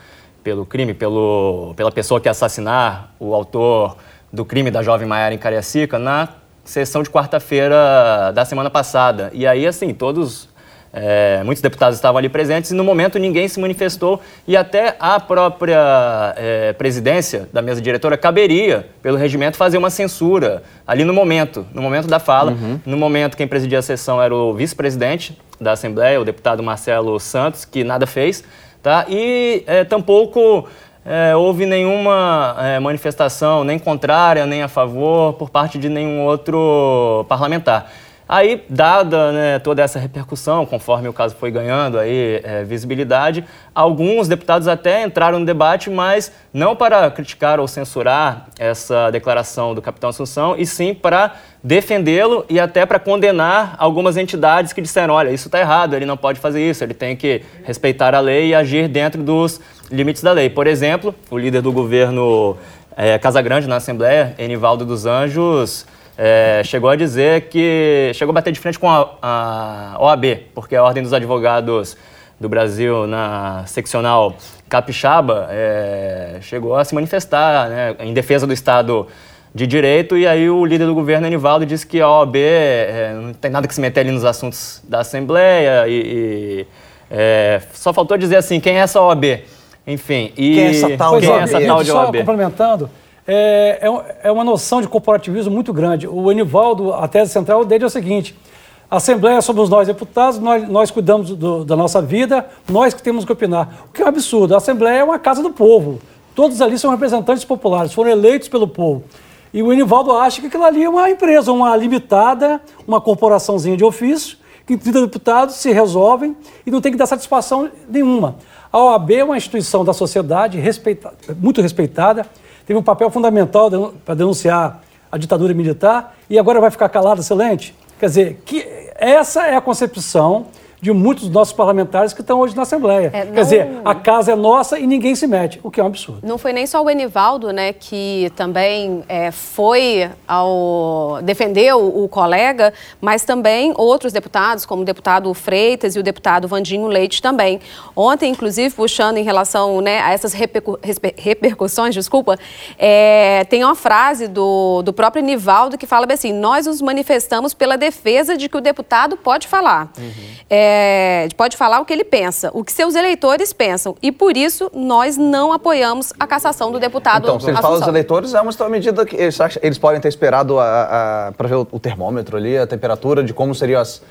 pelo 0.43 0.65
crime, 0.65 0.93
pelo, 0.93 1.73
pela 1.75 1.91
pessoa 1.91 2.21
que 2.21 2.29
assassinar 2.29 3.13
o 3.19 3.33
autor 3.33 3.97
do 4.31 4.45
crime 4.45 4.69
da 4.69 4.83
jovem 4.83 5.07
Maiara 5.07 5.33
em 5.33 5.37
Cariacica, 5.37 5.97
na 5.97 6.29
sessão 6.63 7.01
de 7.01 7.09
quarta-feira 7.09 8.31
da 8.33 8.45
semana 8.45 8.69
passada. 8.69 9.31
E 9.33 9.47
aí, 9.47 9.65
assim, 9.65 9.93
todos 9.93 10.48
é, 10.91 11.41
muitos 11.43 11.61
deputados 11.61 11.97
estavam 11.97 12.17
ali 12.17 12.29
presentes 12.29 12.71
e 12.71 12.73
no 12.73 12.83
momento 12.83 13.19
ninguém 13.19 13.47
se 13.47 13.59
manifestou 13.59 14.21
e 14.47 14.57
até 14.57 14.95
a 14.99 15.19
própria 15.19 16.33
é, 16.35 16.73
presidência 16.73 17.47
da 17.53 17.61
mesa 17.61 17.81
diretora 17.81 18.17
caberia, 18.17 18.87
pelo 19.01 19.17
regimento, 19.17 19.55
fazer 19.55 19.77
uma 19.77 19.89
censura 19.89 20.63
ali 20.87 21.03
no 21.03 21.13
momento, 21.13 21.65
no 21.73 21.81
momento 21.81 22.07
da 22.07 22.19
fala. 22.19 22.51
Uhum. 22.51 22.79
No 22.85 22.97
momento 22.97 23.37
quem 23.37 23.47
presidia 23.47 23.79
a 23.79 23.83
sessão 23.83 24.21
era 24.21 24.33
o 24.33 24.53
vice-presidente 24.53 25.37
da 25.61 25.73
Assembleia, 25.73 26.19
o 26.19 26.25
deputado 26.25 26.63
Marcelo 26.63 27.19
Santos, 27.19 27.65
que 27.65 27.83
nada 27.83 28.07
fez, 28.07 28.43
tá? 28.81 29.05
E 29.09 29.63
é, 29.67 29.83
tampouco 29.83 30.67
é, 31.05 31.35
houve 31.35 31.65
nenhuma 31.65 32.55
é, 32.59 32.79
manifestação, 32.79 33.63
nem 33.63 33.77
contrária, 33.79 34.45
nem 34.45 34.63
a 34.63 34.67
favor, 34.67 35.33
por 35.33 35.49
parte 35.49 35.77
de 35.77 35.89
nenhum 35.89 36.25
outro 36.25 37.25
parlamentar. 37.27 37.91
Aí, 38.31 38.63
dada 38.69 39.31
né, 39.31 39.57
toda 39.57 39.81
essa 39.81 39.97
repercussão, 39.97 40.63
conforme 40.63 41.09
o 41.09 41.13
caso 41.13 41.35
foi 41.35 41.49
ganhando 41.49 41.97
aí, 41.97 42.39
é, 42.43 42.63
visibilidade, 42.63 43.43
alguns 43.73 44.27
deputados 44.27 44.67
até 44.67 45.03
entraram 45.03 45.39
no 45.39 45.45
debate, 45.47 45.89
mas 45.89 46.31
não 46.53 46.75
para 46.75 47.09
criticar 47.09 47.59
ou 47.59 47.67
censurar 47.67 48.45
essa 48.59 49.09
declaração 49.09 49.73
do 49.73 49.81
capitão 49.81 50.11
Assunção, 50.11 50.53
e 50.55 50.63
sim 50.63 50.93
para 50.93 51.37
defendê-lo 51.63 52.45
e 52.47 52.59
até 52.59 52.85
para 52.85 52.99
condenar 52.99 53.75
algumas 53.79 54.15
entidades 54.15 54.73
que 54.73 54.81
disseram: 54.81 55.15
olha, 55.15 55.31
isso 55.31 55.47
está 55.47 55.59
errado, 55.59 55.95
ele 55.95 56.05
não 56.05 56.15
pode 56.15 56.39
fazer 56.39 56.61
isso, 56.61 56.83
ele 56.83 56.93
tem 56.93 57.15
que 57.15 57.41
respeitar 57.63 58.13
a 58.13 58.19
lei 58.19 58.49
e 58.49 58.53
agir 58.53 58.87
dentro 58.87 59.23
dos 59.23 59.59
limites 59.89 60.21
da 60.21 60.31
lei. 60.31 60.51
Por 60.51 60.67
exemplo, 60.67 61.15
o 61.31 61.37
líder 61.37 61.63
do 61.63 61.71
governo 61.71 62.55
é, 62.95 63.17
Casagrande 63.17 63.67
na 63.67 63.77
Assembleia, 63.77 64.35
Enivaldo 64.37 64.85
dos 64.85 65.07
Anjos 65.07 65.87
é, 66.21 66.61
chegou 66.65 66.89
a 66.89 66.97
dizer 66.97 67.43
que. 67.43 68.11
chegou 68.13 68.31
a 68.31 68.35
bater 68.35 68.51
de 68.51 68.59
frente 68.59 68.77
com 68.77 68.89
a, 68.89 69.09
a 69.21 69.97
OAB, 70.01 70.25
porque 70.53 70.75
a 70.75 70.83
Ordem 70.83 71.01
dos 71.01 71.13
Advogados 71.13 71.95
do 72.37 72.49
Brasil, 72.49 73.07
na 73.07 73.63
seccional 73.65 74.35
capixaba, 74.67 75.47
é, 75.49 76.39
chegou 76.41 76.75
a 76.75 76.83
se 76.83 76.93
manifestar 76.93 77.69
né, 77.69 77.95
em 78.01 78.13
defesa 78.13 78.45
do 78.45 78.51
Estado 78.51 79.07
de 79.55 79.65
Direito, 79.65 80.17
e 80.17 80.27
aí 80.27 80.49
o 80.49 80.65
líder 80.65 80.87
do 80.87 80.93
governo, 80.93 81.25
Anivaldo, 81.25 81.65
disse 81.65 81.87
que 81.87 82.01
a 82.01 82.09
OAB 82.09 82.35
é, 82.35 83.13
não 83.15 83.33
tem 83.33 83.49
nada 83.49 83.65
que 83.65 83.73
se 83.73 83.79
meter 83.79 84.01
ali 84.01 84.11
nos 84.11 84.25
assuntos 84.25 84.81
da 84.87 84.99
Assembleia, 84.99 85.87
e, 85.87 85.93
e 85.93 86.67
é, 87.09 87.61
só 87.73 87.93
faltou 87.93 88.17
dizer 88.17 88.35
assim, 88.35 88.59
quem 88.59 88.77
é 88.77 88.79
essa 88.79 89.01
OAB? 89.01 89.41
Enfim, 89.87 90.33
e... 90.37 90.53
Quem 90.53 90.65
é 90.65 90.69
essa 90.71 90.97
tal 90.97 91.11
quem 91.13 91.21
de 91.21 91.31
é 91.31 91.39
essa 91.39 91.61
tal 91.61 91.81
de 91.81 91.89
Só 91.89 92.05
OAB? 92.05 92.17
complementando, 92.17 92.89
é, 93.31 93.79
é, 93.79 94.27
é 94.29 94.31
uma 94.31 94.43
noção 94.43 94.81
de 94.81 94.87
corporativismo 94.87 95.53
muito 95.53 95.71
grande. 95.71 96.07
O 96.07 96.31
Enivaldo, 96.31 96.91
a 96.91 97.07
tese 97.07 97.31
central 97.31 97.63
dele 97.63 97.83
é 97.83 97.87
o 97.87 97.89
seguinte: 97.89 98.35
a 98.89 98.97
Assembleia 98.97 99.39
somos 99.39 99.69
nós 99.69 99.87
deputados, 99.87 100.39
nós, 100.39 100.67
nós 100.67 100.89
cuidamos 100.89 101.29
do, 101.35 101.63
da 101.63 101.75
nossa 101.75 102.01
vida, 102.01 102.49
nós 102.67 102.91
que 102.91 103.03
temos 103.03 103.23
que 103.23 103.31
opinar. 103.31 103.85
O 103.87 103.93
que 103.93 104.01
é 104.01 104.05
um 104.05 104.07
absurdo. 104.07 104.55
A 104.55 104.57
Assembleia 104.57 105.01
é 105.01 105.03
uma 105.03 105.19
casa 105.19 105.43
do 105.43 105.51
povo. 105.51 105.99
Todos 106.33 106.59
ali 106.59 106.79
são 106.79 106.89
representantes 106.89 107.45
populares, 107.45 107.93
foram 107.93 108.09
eleitos 108.09 108.47
pelo 108.47 108.67
povo. 108.67 109.03
E 109.53 109.61
o 109.61 109.71
Enivaldo 109.71 110.11
acha 110.15 110.41
que 110.41 110.47
aquilo 110.47 110.63
ali 110.63 110.83
é 110.83 110.89
uma 110.89 111.07
empresa, 111.07 111.51
uma 111.51 111.75
limitada, 111.75 112.59
uma 112.87 112.99
corporaçãozinha 112.99 113.77
de 113.77 113.83
ofício, 113.83 114.37
que 114.65 114.75
30 114.75 115.01
deputados 115.01 115.55
se 115.55 115.71
resolvem 115.71 116.35
e 116.65 116.71
não 116.71 116.81
tem 116.81 116.91
que 116.91 116.97
dar 116.97 117.05
satisfação 117.05 117.69
nenhuma. 117.87 118.37
A 118.71 118.79
OAB 118.79 119.11
é 119.11 119.23
uma 119.23 119.37
instituição 119.37 119.85
da 119.85 119.93
sociedade 119.93 120.59
respeita, 120.59 121.13
muito 121.39 121.61
respeitada, 121.61 122.25
teve 122.69 122.77
um 122.77 122.83
papel 122.83 123.09
fundamental 123.09 123.67
para 124.05 124.13
denunciar 124.13 124.83
a 125.11 125.17
ditadura 125.17 125.55
militar 125.55 126.15
e 126.29 126.37
agora 126.37 126.61
vai 126.61 126.69
ficar 126.69 126.87
calada, 126.87 127.19
excelente? 127.19 127.75
Quer 127.99 128.05
dizer, 128.05 128.41
que 128.45 128.63
essa 128.93 129.47
é 129.47 129.55
a 129.55 129.61
concepção 129.61 130.45
de 130.81 130.91
muitos 130.91 131.25
dos 131.25 131.33
nossos 131.33 131.53
parlamentares 131.53 132.13
que 132.13 132.21
estão 132.21 132.39
hoje 132.39 132.55
na 132.55 132.61
Assembleia. 132.61 133.09
É, 133.13 133.25
não- 133.25 133.33
Quer 133.33 133.41
dizer, 133.43 133.67
a 133.83 133.93
casa 133.95 134.31
é 134.31 134.35
nossa 134.35 134.79
e 134.79 134.87
ninguém 134.87 135.13
se 135.15 135.27
mete, 135.27 135.59
o 135.63 135.69
que 135.69 135.79
é 135.79 135.83
um 135.83 135.87
absurdo. 135.87 136.19
Não 136.25 136.37
foi 136.37 136.53
nem 136.53 136.65
só 136.65 136.81
o 136.83 136.89
Enivaldo, 136.89 137.51
né, 137.51 137.73
que 137.73 138.31
também 138.35 139.03
é, 139.09 139.29
foi 139.31 140.09
ao 140.27 141.19
defender 141.23 141.73
o, 141.75 142.07
colega, 142.07 142.73
mas 143.01 143.23
também 143.23 143.73
outros 143.77 144.13
deputados, 144.13 144.65
como 144.65 144.81
o 144.81 144.85
deputado 144.85 145.33
Freitas 145.33 145.95
e 145.95 145.99
o 145.99 146.03
deputado 146.03 146.47
Vandinho 146.47 146.87
Leite 146.87 147.21
também. 147.21 147.59
Ontem, 147.95 148.31
inclusive, 148.31 148.73
puxando 148.73 149.17
em 149.17 149.23
relação 149.23 149.81
né, 149.81 149.99
a 150.01 150.11
essas 150.11 150.33
repercu- 150.33 150.79
repercussões, 151.17 151.93
desculpa, 151.93 152.37
é, 152.77 153.45
tem 153.49 153.63
uma 153.63 153.75
frase 153.75 154.27
do, 154.27 154.81
do 154.81 154.93
próprio 154.93 155.21
Enivaldo 155.21 155.77
que 155.77 155.85
fala 155.85 156.05
bem 156.05 156.15
assim: 156.15 156.31
nós 156.33 156.65
nos 156.65 156.81
manifestamos 156.81 157.53
pela 157.53 157.77
defesa 157.77 158.37
de 158.37 158.47
que 158.47 158.57
o 158.57 158.61
deputado 158.61 159.17
pode 159.17 159.47
falar. 159.47 159.91
É, 160.49 160.68
pode 161.35 161.55
falar 161.57 161.79
o 161.79 161.85
que 161.85 161.93
ele 161.93 162.03
pensa, 162.03 162.49
o 162.53 162.63
que 162.63 162.71
seus 162.71 162.95
eleitores 162.95 163.53
pensam. 163.53 163.95
E 164.01 164.11
por 164.11 164.35
isso 164.37 164.69
nós 164.73 165.17
não 165.17 165.51
apoiamos 165.53 166.13
a 166.19 166.25
cassação 166.27 166.71
do 166.71 166.79
deputado. 166.79 167.23
Então, 167.23 167.39
se 167.39 167.49
ele 167.49 167.57
fala 167.61 167.79
dos 167.79 167.87
eleitores, 167.87 168.33
é 168.33 168.41
uma 168.41 168.51
uma 168.59 168.69
medida 168.69 169.05
que 169.05 169.15
eles, 169.15 169.39
acham- 169.39 169.61
eles 169.63 169.77
podem 169.77 170.01
ter 170.01 170.07
esperado 170.09 170.55
para 171.37 171.47
ver 171.47 171.55
o, 171.55 171.67
o 171.71 171.79
termômetro 171.79 172.35
ali, 172.37 172.57
a 172.57 172.67
temperatura 172.67 173.23
de 173.23 173.33
como 173.33 173.55
seriam 173.55 173.79
as. 173.81 174.01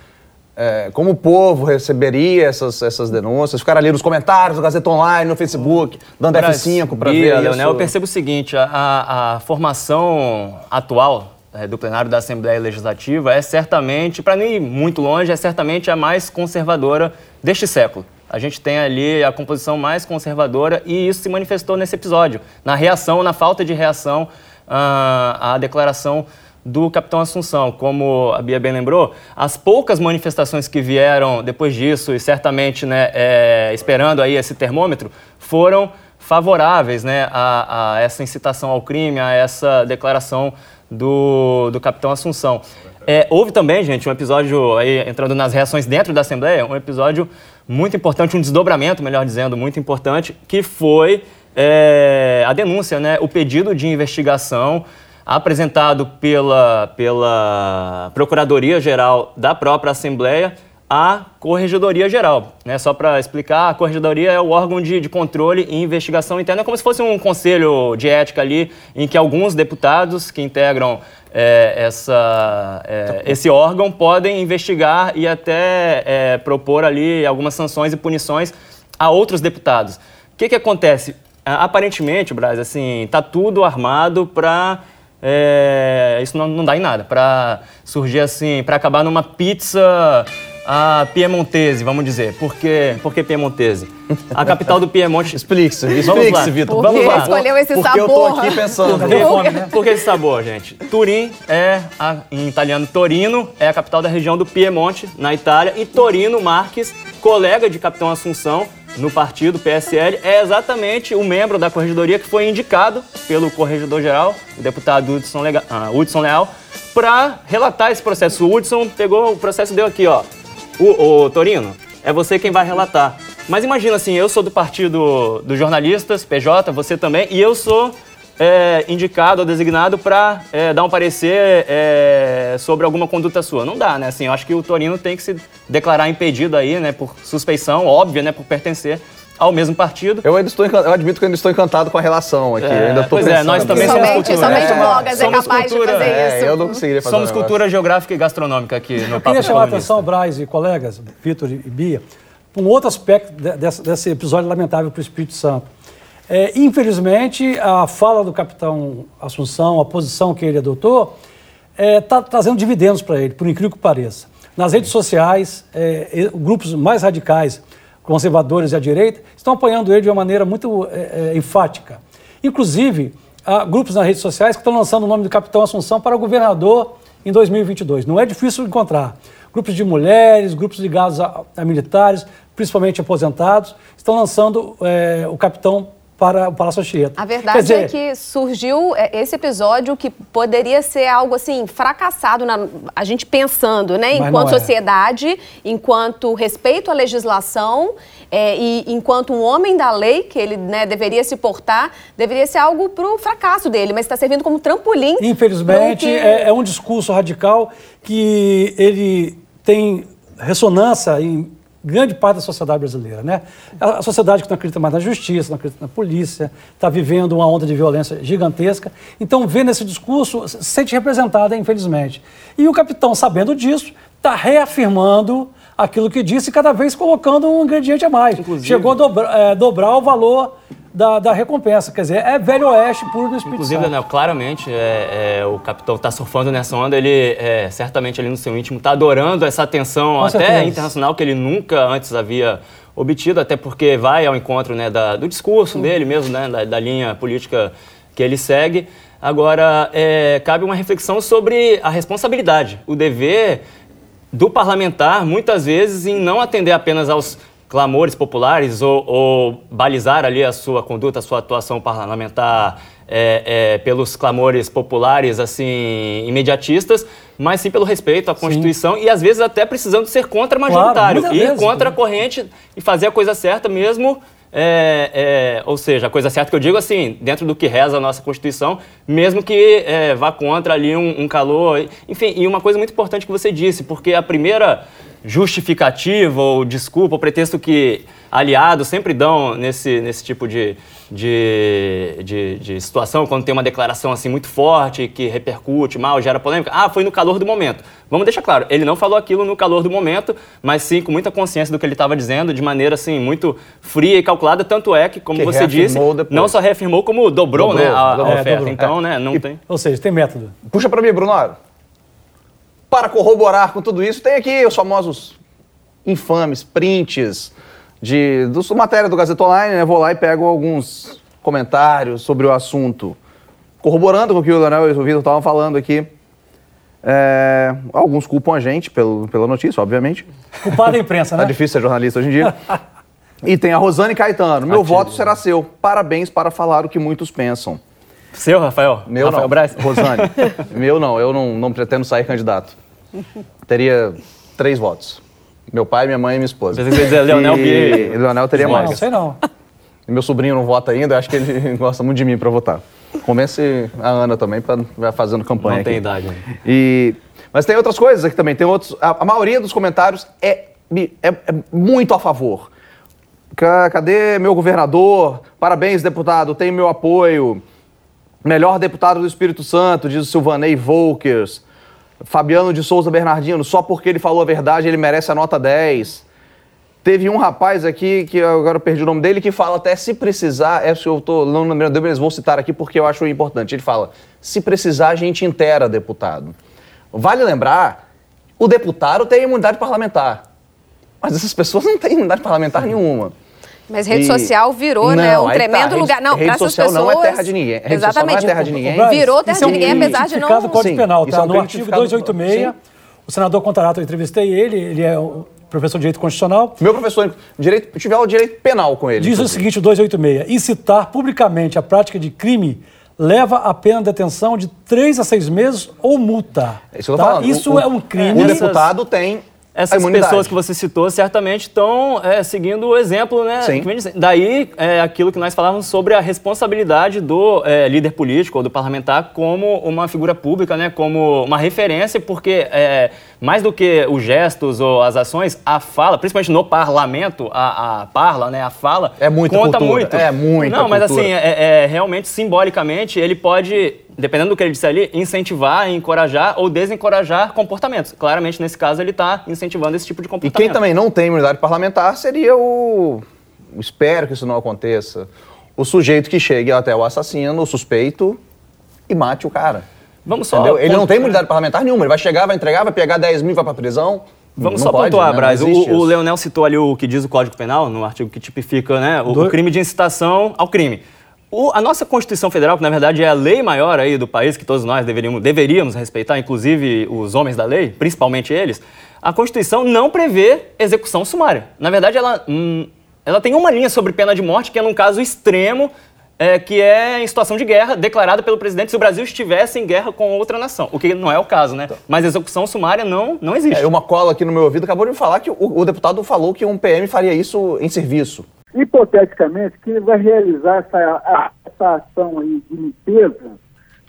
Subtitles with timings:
[0.56, 5.28] é, como o povo receberia essas, essas denúncias, ficar ali nos comentários, no Gazeta Online,
[5.28, 7.62] no Facebook, dando Braz, F5 para ver Leonel, isso.
[7.62, 11.37] eu percebo o seguinte, a- a, formação atual
[11.68, 15.96] do plenário da Assembleia Legislativa é certamente, para não ir muito longe, é certamente a
[15.96, 17.12] mais conservadora
[17.42, 18.04] deste século.
[18.28, 22.74] A gente tem ali a composição mais conservadora e isso se manifestou nesse episódio, na
[22.74, 24.28] reação, na falta de reação
[24.66, 26.26] ah, à declaração
[26.62, 27.72] do capitão Assunção.
[27.72, 33.10] Como a Bia bem lembrou, as poucas manifestações que vieram depois disso, e certamente né,
[33.14, 39.32] é, esperando aí esse termômetro, foram favoráveis né, a, a essa incitação ao crime, a
[39.32, 40.52] essa declaração
[40.90, 42.62] do, do capitão Assunção.
[43.06, 47.28] É, houve também, gente, um episódio, aí, entrando nas reações dentro da Assembleia, um episódio
[47.66, 51.24] muito importante, um desdobramento, melhor dizendo, muito importante, que foi
[51.56, 54.84] é, a denúncia, né, o pedido de investigação
[55.24, 60.54] apresentado pela, pela Procuradoria-Geral da própria Assembleia
[60.88, 62.54] à Corregedoria Geral.
[62.64, 62.78] Né?
[62.78, 66.64] Só para explicar, a Corregedoria é o órgão de, de controle e investigação interna, é
[66.64, 71.00] como se fosse um conselho de ética ali, em que alguns deputados que integram
[71.32, 77.96] é, essa, é, esse órgão podem investigar e até é, propor ali algumas sanções e
[77.96, 78.54] punições
[78.98, 79.96] a outros deputados.
[79.96, 81.14] O que, que acontece?
[81.44, 84.80] Aparentemente, Braz, assim, tá tudo armado para
[86.22, 90.24] isso não, não dá em nada, para surgir assim, para acabar numa pizza
[90.70, 92.34] a piemontese, vamos dizer.
[92.34, 93.88] Por que, por que piemontese?
[94.34, 95.34] A capital do Piemonte.
[95.34, 96.12] Explique-se, Vamos lá.
[96.22, 96.82] explique-se, Vitor.
[96.82, 97.18] Vamos que lá.
[97.18, 98.38] escolheu esse Porque eu tô sabor?
[98.38, 98.98] aqui pensando.
[98.98, 100.74] Por, por que esse sabor, gente?
[100.90, 105.72] Turim é, a- em italiano, Torino, é a capital da região do Piemonte, na Itália,
[105.76, 108.66] e Torino Marques, colega de Capitão Assunção,
[108.98, 114.62] no partido PSL é exatamente o membro da corregedoria que foi indicado pelo corregedor-geral, o
[114.62, 116.48] deputado Hudson, Lega, ah, Hudson Leal,
[116.94, 118.44] para relatar esse processo.
[118.46, 120.22] O Hudson pegou o processo e deu aqui, ó.
[120.78, 123.18] O, o Torino, é você quem vai relatar.
[123.48, 127.94] Mas imagina assim, eu sou do partido dos jornalistas, PJ, você também, e eu sou
[128.38, 133.64] é, indicado ou designado para é, dar um parecer é, sobre alguma conduta sua.
[133.64, 134.08] Não dá, né?
[134.08, 135.36] Assim, eu acho que o Torino tem que se
[135.68, 139.00] declarar impedido aí, né, por suspeição óbvia, né, por pertencer
[139.38, 140.20] ao mesmo partido.
[140.24, 142.66] Eu ainda estou eu admito que eu ainda estou encantado com a relação aqui.
[142.66, 144.48] É, ainda pois é, nós também somos somente, cultura.
[144.48, 146.46] somente é, blogas é capaz cultura, de fazer é, isso.
[146.46, 149.62] eu não conseguiria fazer Somos um cultura geográfica e gastronômica aqui no Eu queria chamar
[149.62, 152.02] a atenção, Braz e colegas, Vitor e Bia,
[152.52, 155.66] para um outro aspecto de- desse, desse episódio lamentável para o Espírito Santo.
[156.28, 161.16] É, infelizmente, a fala do capitão Assunção, a posição que ele adotou,
[161.78, 164.26] está trazendo dividendos para ele, por incrível que pareça.
[164.56, 167.62] Nas redes sociais, é, grupos mais radicais,
[168.08, 172.00] conservadores e à direita, estão apoiando ele de uma maneira muito é, é, enfática.
[172.42, 173.12] Inclusive,
[173.44, 176.94] há grupos nas redes sociais que estão lançando o nome do capitão Assunção para governador
[177.22, 178.06] em 2022.
[178.06, 179.18] Não é difícil encontrar.
[179.52, 182.24] Grupos de mulheres, grupos ligados a, a militares,
[182.56, 185.88] principalmente aposentados, estão lançando é, o capitão
[186.18, 187.12] para o Palácio Anchieta.
[187.16, 191.64] A verdade Quer dizer, é que surgiu é, esse episódio que poderia ser algo assim
[191.68, 194.58] fracassado na a gente pensando, né, Mas enquanto é.
[194.58, 197.94] sociedade, enquanto respeito à legislação
[198.32, 202.58] é, e enquanto um homem da lei que ele né, deveria se portar, deveria ser
[202.58, 205.14] algo para o fracasso dele, mas está servindo como trampolim.
[205.20, 207.70] Infelizmente, que- é, é um discurso radical
[208.02, 210.04] que ele tem
[210.36, 211.50] ressonância em
[211.84, 213.22] grande parte da sociedade brasileira.
[213.22, 213.42] Né?
[213.80, 217.46] A sociedade que não acredita mais na justiça, não acredita na polícia, está vivendo uma
[217.46, 218.90] onda de violência gigantesca.
[219.20, 222.22] Então, vê nesse discurso, se sente representada, infelizmente.
[222.56, 228.04] E o capitão, sabendo disso, está reafirmando aquilo que disse, cada vez colocando um ingrediente
[228.04, 228.36] a mais.
[228.64, 230.56] Chegou a dobra- é, dobrar o valor
[230.92, 231.92] da, da recompensa.
[231.92, 233.84] Quer dizer, é velho oeste puro no Espírito Inclusive, Santo.
[233.84, 238.36] Daniel, claramente é, é, o capitão está surfando nessa onda, ele é, certamente ali no
[238.36, 240.64] seu íntimo está adorando essa atenção Com até certeza.
[240.64, 242.60] internacional que ele nunca antes havia
[242.96, 246.80] obtido, até porque vai ao encontro né, da- do discurso dele mesmo, né, da, da
[246.80, 247.72] linha política
[248.16, 248.88] que ele segue.
[249.22, 253.62] Agora, é, cabe uma reflexão sobre a responsabilidade, o dever
[254.32, 260.42] do parlamentar, muitas vezes, em não atender apenas aos clamores populares ou, ou balizar ali
[260.42, 267.06] a sua conduta, a sua atuação parlamentar é, é, pelos clamores populares, assim, imediatistas,
[267.38, 271.40] mas sim pelo respeito à Constituição e, às vezes, até precisando ser contra-majoritário, muitas ir
[271.40, 271.96] vezes, contra a né?
[271.96, 274.20] corrente e fazer a coisa certa mesmo...
[274.52, 277.96] é, é, ou seja, a coisa certa que eu digo assim, dentro do que reza
[277.96, 281.86] a nossa Constituição, mesmo que é, vá contra ali um, um calor.
[282.08, 284.86] Enfim, e uma coisa muito importante que você disse, porque a primeira
[285.24, 290.76] justificativa ou desculpa, ou pretexto que aliados sempre dão nesse, nesse tipo de,
[291.10, 296.38] de, de, de situação, quando tem uma declaração assim muito forte, que repercute mal, gera
[296.38, 296.70] polêmica.
[296.74, 297.82] Ah, foi no calor do momento.
[298.10, 301.30] Vamos deixar claro, ele não falou aquilo no calor do momento, mas sim com muita
[301.30, 305.08] consciência do que ele estava dizendo, de maneira assim muito fria e calculada, tanto é
[305.08, 306.26] que, como Que você disse, depois.
[306.30, 308.26] não só reafirmou, como dobrou, Dobrou, né, a, a dobrou.
[308.36, 308.56] É, oferta.
[308.58, 308.72] dobrou.
[308.72, 309.58] Então, né, não tem...
[309.68, 310.52] Ou seja, tem método.
[310.70, 311.56] Puxa pra mim, Brunoro.
[312.90, 315.34] Para corroborar com tudo isso, tem aqui os famosos
[316.06, 317.52] infames prints
[318.00, 319.84] de do, matéria do Gazeta Online, né?
[319.84, 323.16] Vou lá e pego alguns comentários sobre o assunto.
[323.80, 326.06] Corroborando com o que o Leonel e o Vitor estavam falando aqui.
[327.02, 330.26] É, alguns culpam a gente pelo, pela notícia, obviamente.
[330.62, 331.48] Culpado da imprensa, Tá né?
[331.48, 332.54] difícil ser jornalista hoje em dia.
[333.44, 334.66] e tem a Rosane Caetano.
[334.66, 335.62] Meu voto será seu.
[335.62, 337.80] Parabéns para falar o que muitos pensam.
[338.32, 339.02] Seu, Rafael?
[339.06, 339.48] Meu Rafael não.
[339.48, 339.74] Braz?
[339.80, 340.22] Rosane.
[340.74, 342.76] Meu não, eu não, não pretendo sair candidato.
[343.66, 344.14] Teria
[344.56, 345.22] três votos.
[345.72, 346.82] Meu pai, minha mãe e minha esposa.
[346.82, 348.16] Você dizer Leonel e...
[348.16, 348.90] Leonel teria Não, mais.
[348.90, 349.36] não sei não.
[350.06, 352.80] E meu sobrinho não vota ainda, acho que ele gosta muito de mim para votar.
[353.24, 356.00] Convence a Ana também para vai fazendo campanha Não tem aqui.
[356.00, 356.26] idade.
[356.28, 356.34] né?
[356.64, 357.14] E,
[357.52, 358.54] mas tem outras coisas aqui também.
[358.54, 358.96] Tem outros.
[359.00, 360.68] A, a maioria dos comentários é,
[361.22, 361.34] é, é
[361.72, 362.70] muito a favor.
[363.56, 365.40] Ca- Cadê meu governador?
[365.58, 367.62] Parabéns, deputado, tem meu apoio.
[368.44, 371.62] Melhor deputado do Espírito Santo, diz o Silvanei Volkers.
[372.24, 376.26] Fabiano de Souza Bernardino, só porque ele falou a verdade, ele merece a nota 10.
[377.04, 380.84] Teve um rapaz aqui, que agora perdi o nome dele, que fala até se precisar,
[380.84, 383.74] é se eu tô não lembrando mas vou citar aqui porque eu acho importante.
[383.74, 384.10] Ele fala:
[384.40, 386.54] se precisar, a gente intera deputado.
[387.12, 388.10] Vale lembrar,
[388.58, 390.52] o deputado tem imunidade parlamentar.
[391.20, 393.32] Mas essas pessoas não têm imunidade parlamentar nenhuma.
[393.88, 396.20] Mas rede E- social virou, né, Não, um aí tá, tremendo rede- lugar.
[396.20, 397.14] Não, rede para essas social pessoas.
[397.14, 397.74] não é terra de ninguém.
[397.82, 398.04] Rede social não é
[398.34, 398.46] Exatamente.
[398.46, 398.96] terra de ninguém.
[398.96, 400.48] Braz, Virou terra isso é de ninguém, um apesar de não.
[400.60, 401.36] do Código Sim, Penal, isso tá?
[401.38, 402.74] é um no artigo tipificado do- 286,
[403.26, 405.16] o senador Contarato, eu entrevistei ele, ele é
[405.70, 406.74] professor de direito constitucional.
[406.80, 409.20] Meu professor, direito, eu tive aula de direito penal com ele.
[409.20, 412.82] Diz o seguinte, o 286, incitar publicamente a prática de crime
[413.18, 416.80] leva a pena de detenção de três a seis meses ou multa.
[416.92, 417.28] É isso que eu tô tá?
[417.30, 417.44] falando.
[417.46, 418.42] Isso O- é um crime.
[418.44, 419.40] O deputado tem
[419.78, 423.62] Essas pessoas que você citou certamente estão é, seguindo o exemplo, né?
[423.62, 423.82] Sim.
[424.16, 428.70] Daí é, aquilo que nós falávamos sobre a responsabilidade do é, líder político ou do
[428.70, 430.90] parlamentar como uma figura pública, né?
[430.90, 436.18] Como uma referência, porque é, mais do que os gestos ou as ações, a fala,
[436.18, 438.60] principalmente no parlamento, a, a parla, né?
[438.62, 440.16] A fala É muita conta cultura, muito.
[440.16, 441.22] é muita Não, mas cultura.
[441.22, 446.68] assim, é, realmente, simbolicamente, ele pode, dependendo do que ele disser ali, incentivar, encorajar ou
[446.68, 448.12] desencorajar comportamentos.
[448.18, 450.56] Claramente, nesse caso, ele está incentivando esse tipo de E comportamento.
[450.56, 453.22] quem também não tem imunidade parlamentar seria o.
[453.78, 455.28] Espero que isso não aconteça.
[455.76, 458.38] O sujeito que chegue até o assassino, o suspeito,
[459.08, 459.84] e mate o cara.
[460.26, 460.56] Vamos só.
[460.58, 460.78] Entendeu?
[460.78, 462.02] Ele não tem imunidade parlamentar nenhuma.
[462.02, 464.22] Ele vai chegar, vai entregar, vai pegar 10 mil, vai pra prisão.
[464.56, 465.32] Vamos Não só pode, pontuar, né?
[465.32, 465.62] Não Braz.
[465.62, 466.04] O, o.
[466.04, 469.32] Leonel citou ali o que diz o Código Penal, no artigo que tipifica né, o,
[469.32, 471.02] Do- o crime de incitação ao crime.
[471.50, 474.56] O- a nossa Constituição Federal, que na verdade é a lei maior aí do país,
[474.56, 478.82] que todos nós deveríamos, deveríamos respeitar, inclusive os homens da lei, principalmente eles,
[479.22, 481.68] a Constituição não prevê execução sumária.
[481.78, 482.86] Na verdade, ela, hum,
[483.24, 485.90] ela tem uma linha sobre pena de morte, que é num caso extremo,
[486.38, 489.86] é, que é em situação de guerra, declarada pelo presidente se o Brasil estivesse em
[489.86, 490.88] guerra com outra nação.
[490.92, 491.88] O que não é o caso, né?
[492.06, 493.82] Mas execução sumária não, não existe.
[493.82, 496.22] É, uma cola aqui no meu ouvido acabou de me falar que o, o deputado
[496.22, 498.44] falou que um PM faria isso em serviço.
[498.74, 503.52] Hipoteticamente, quem vai realizar essa, essa ação aí de limpeza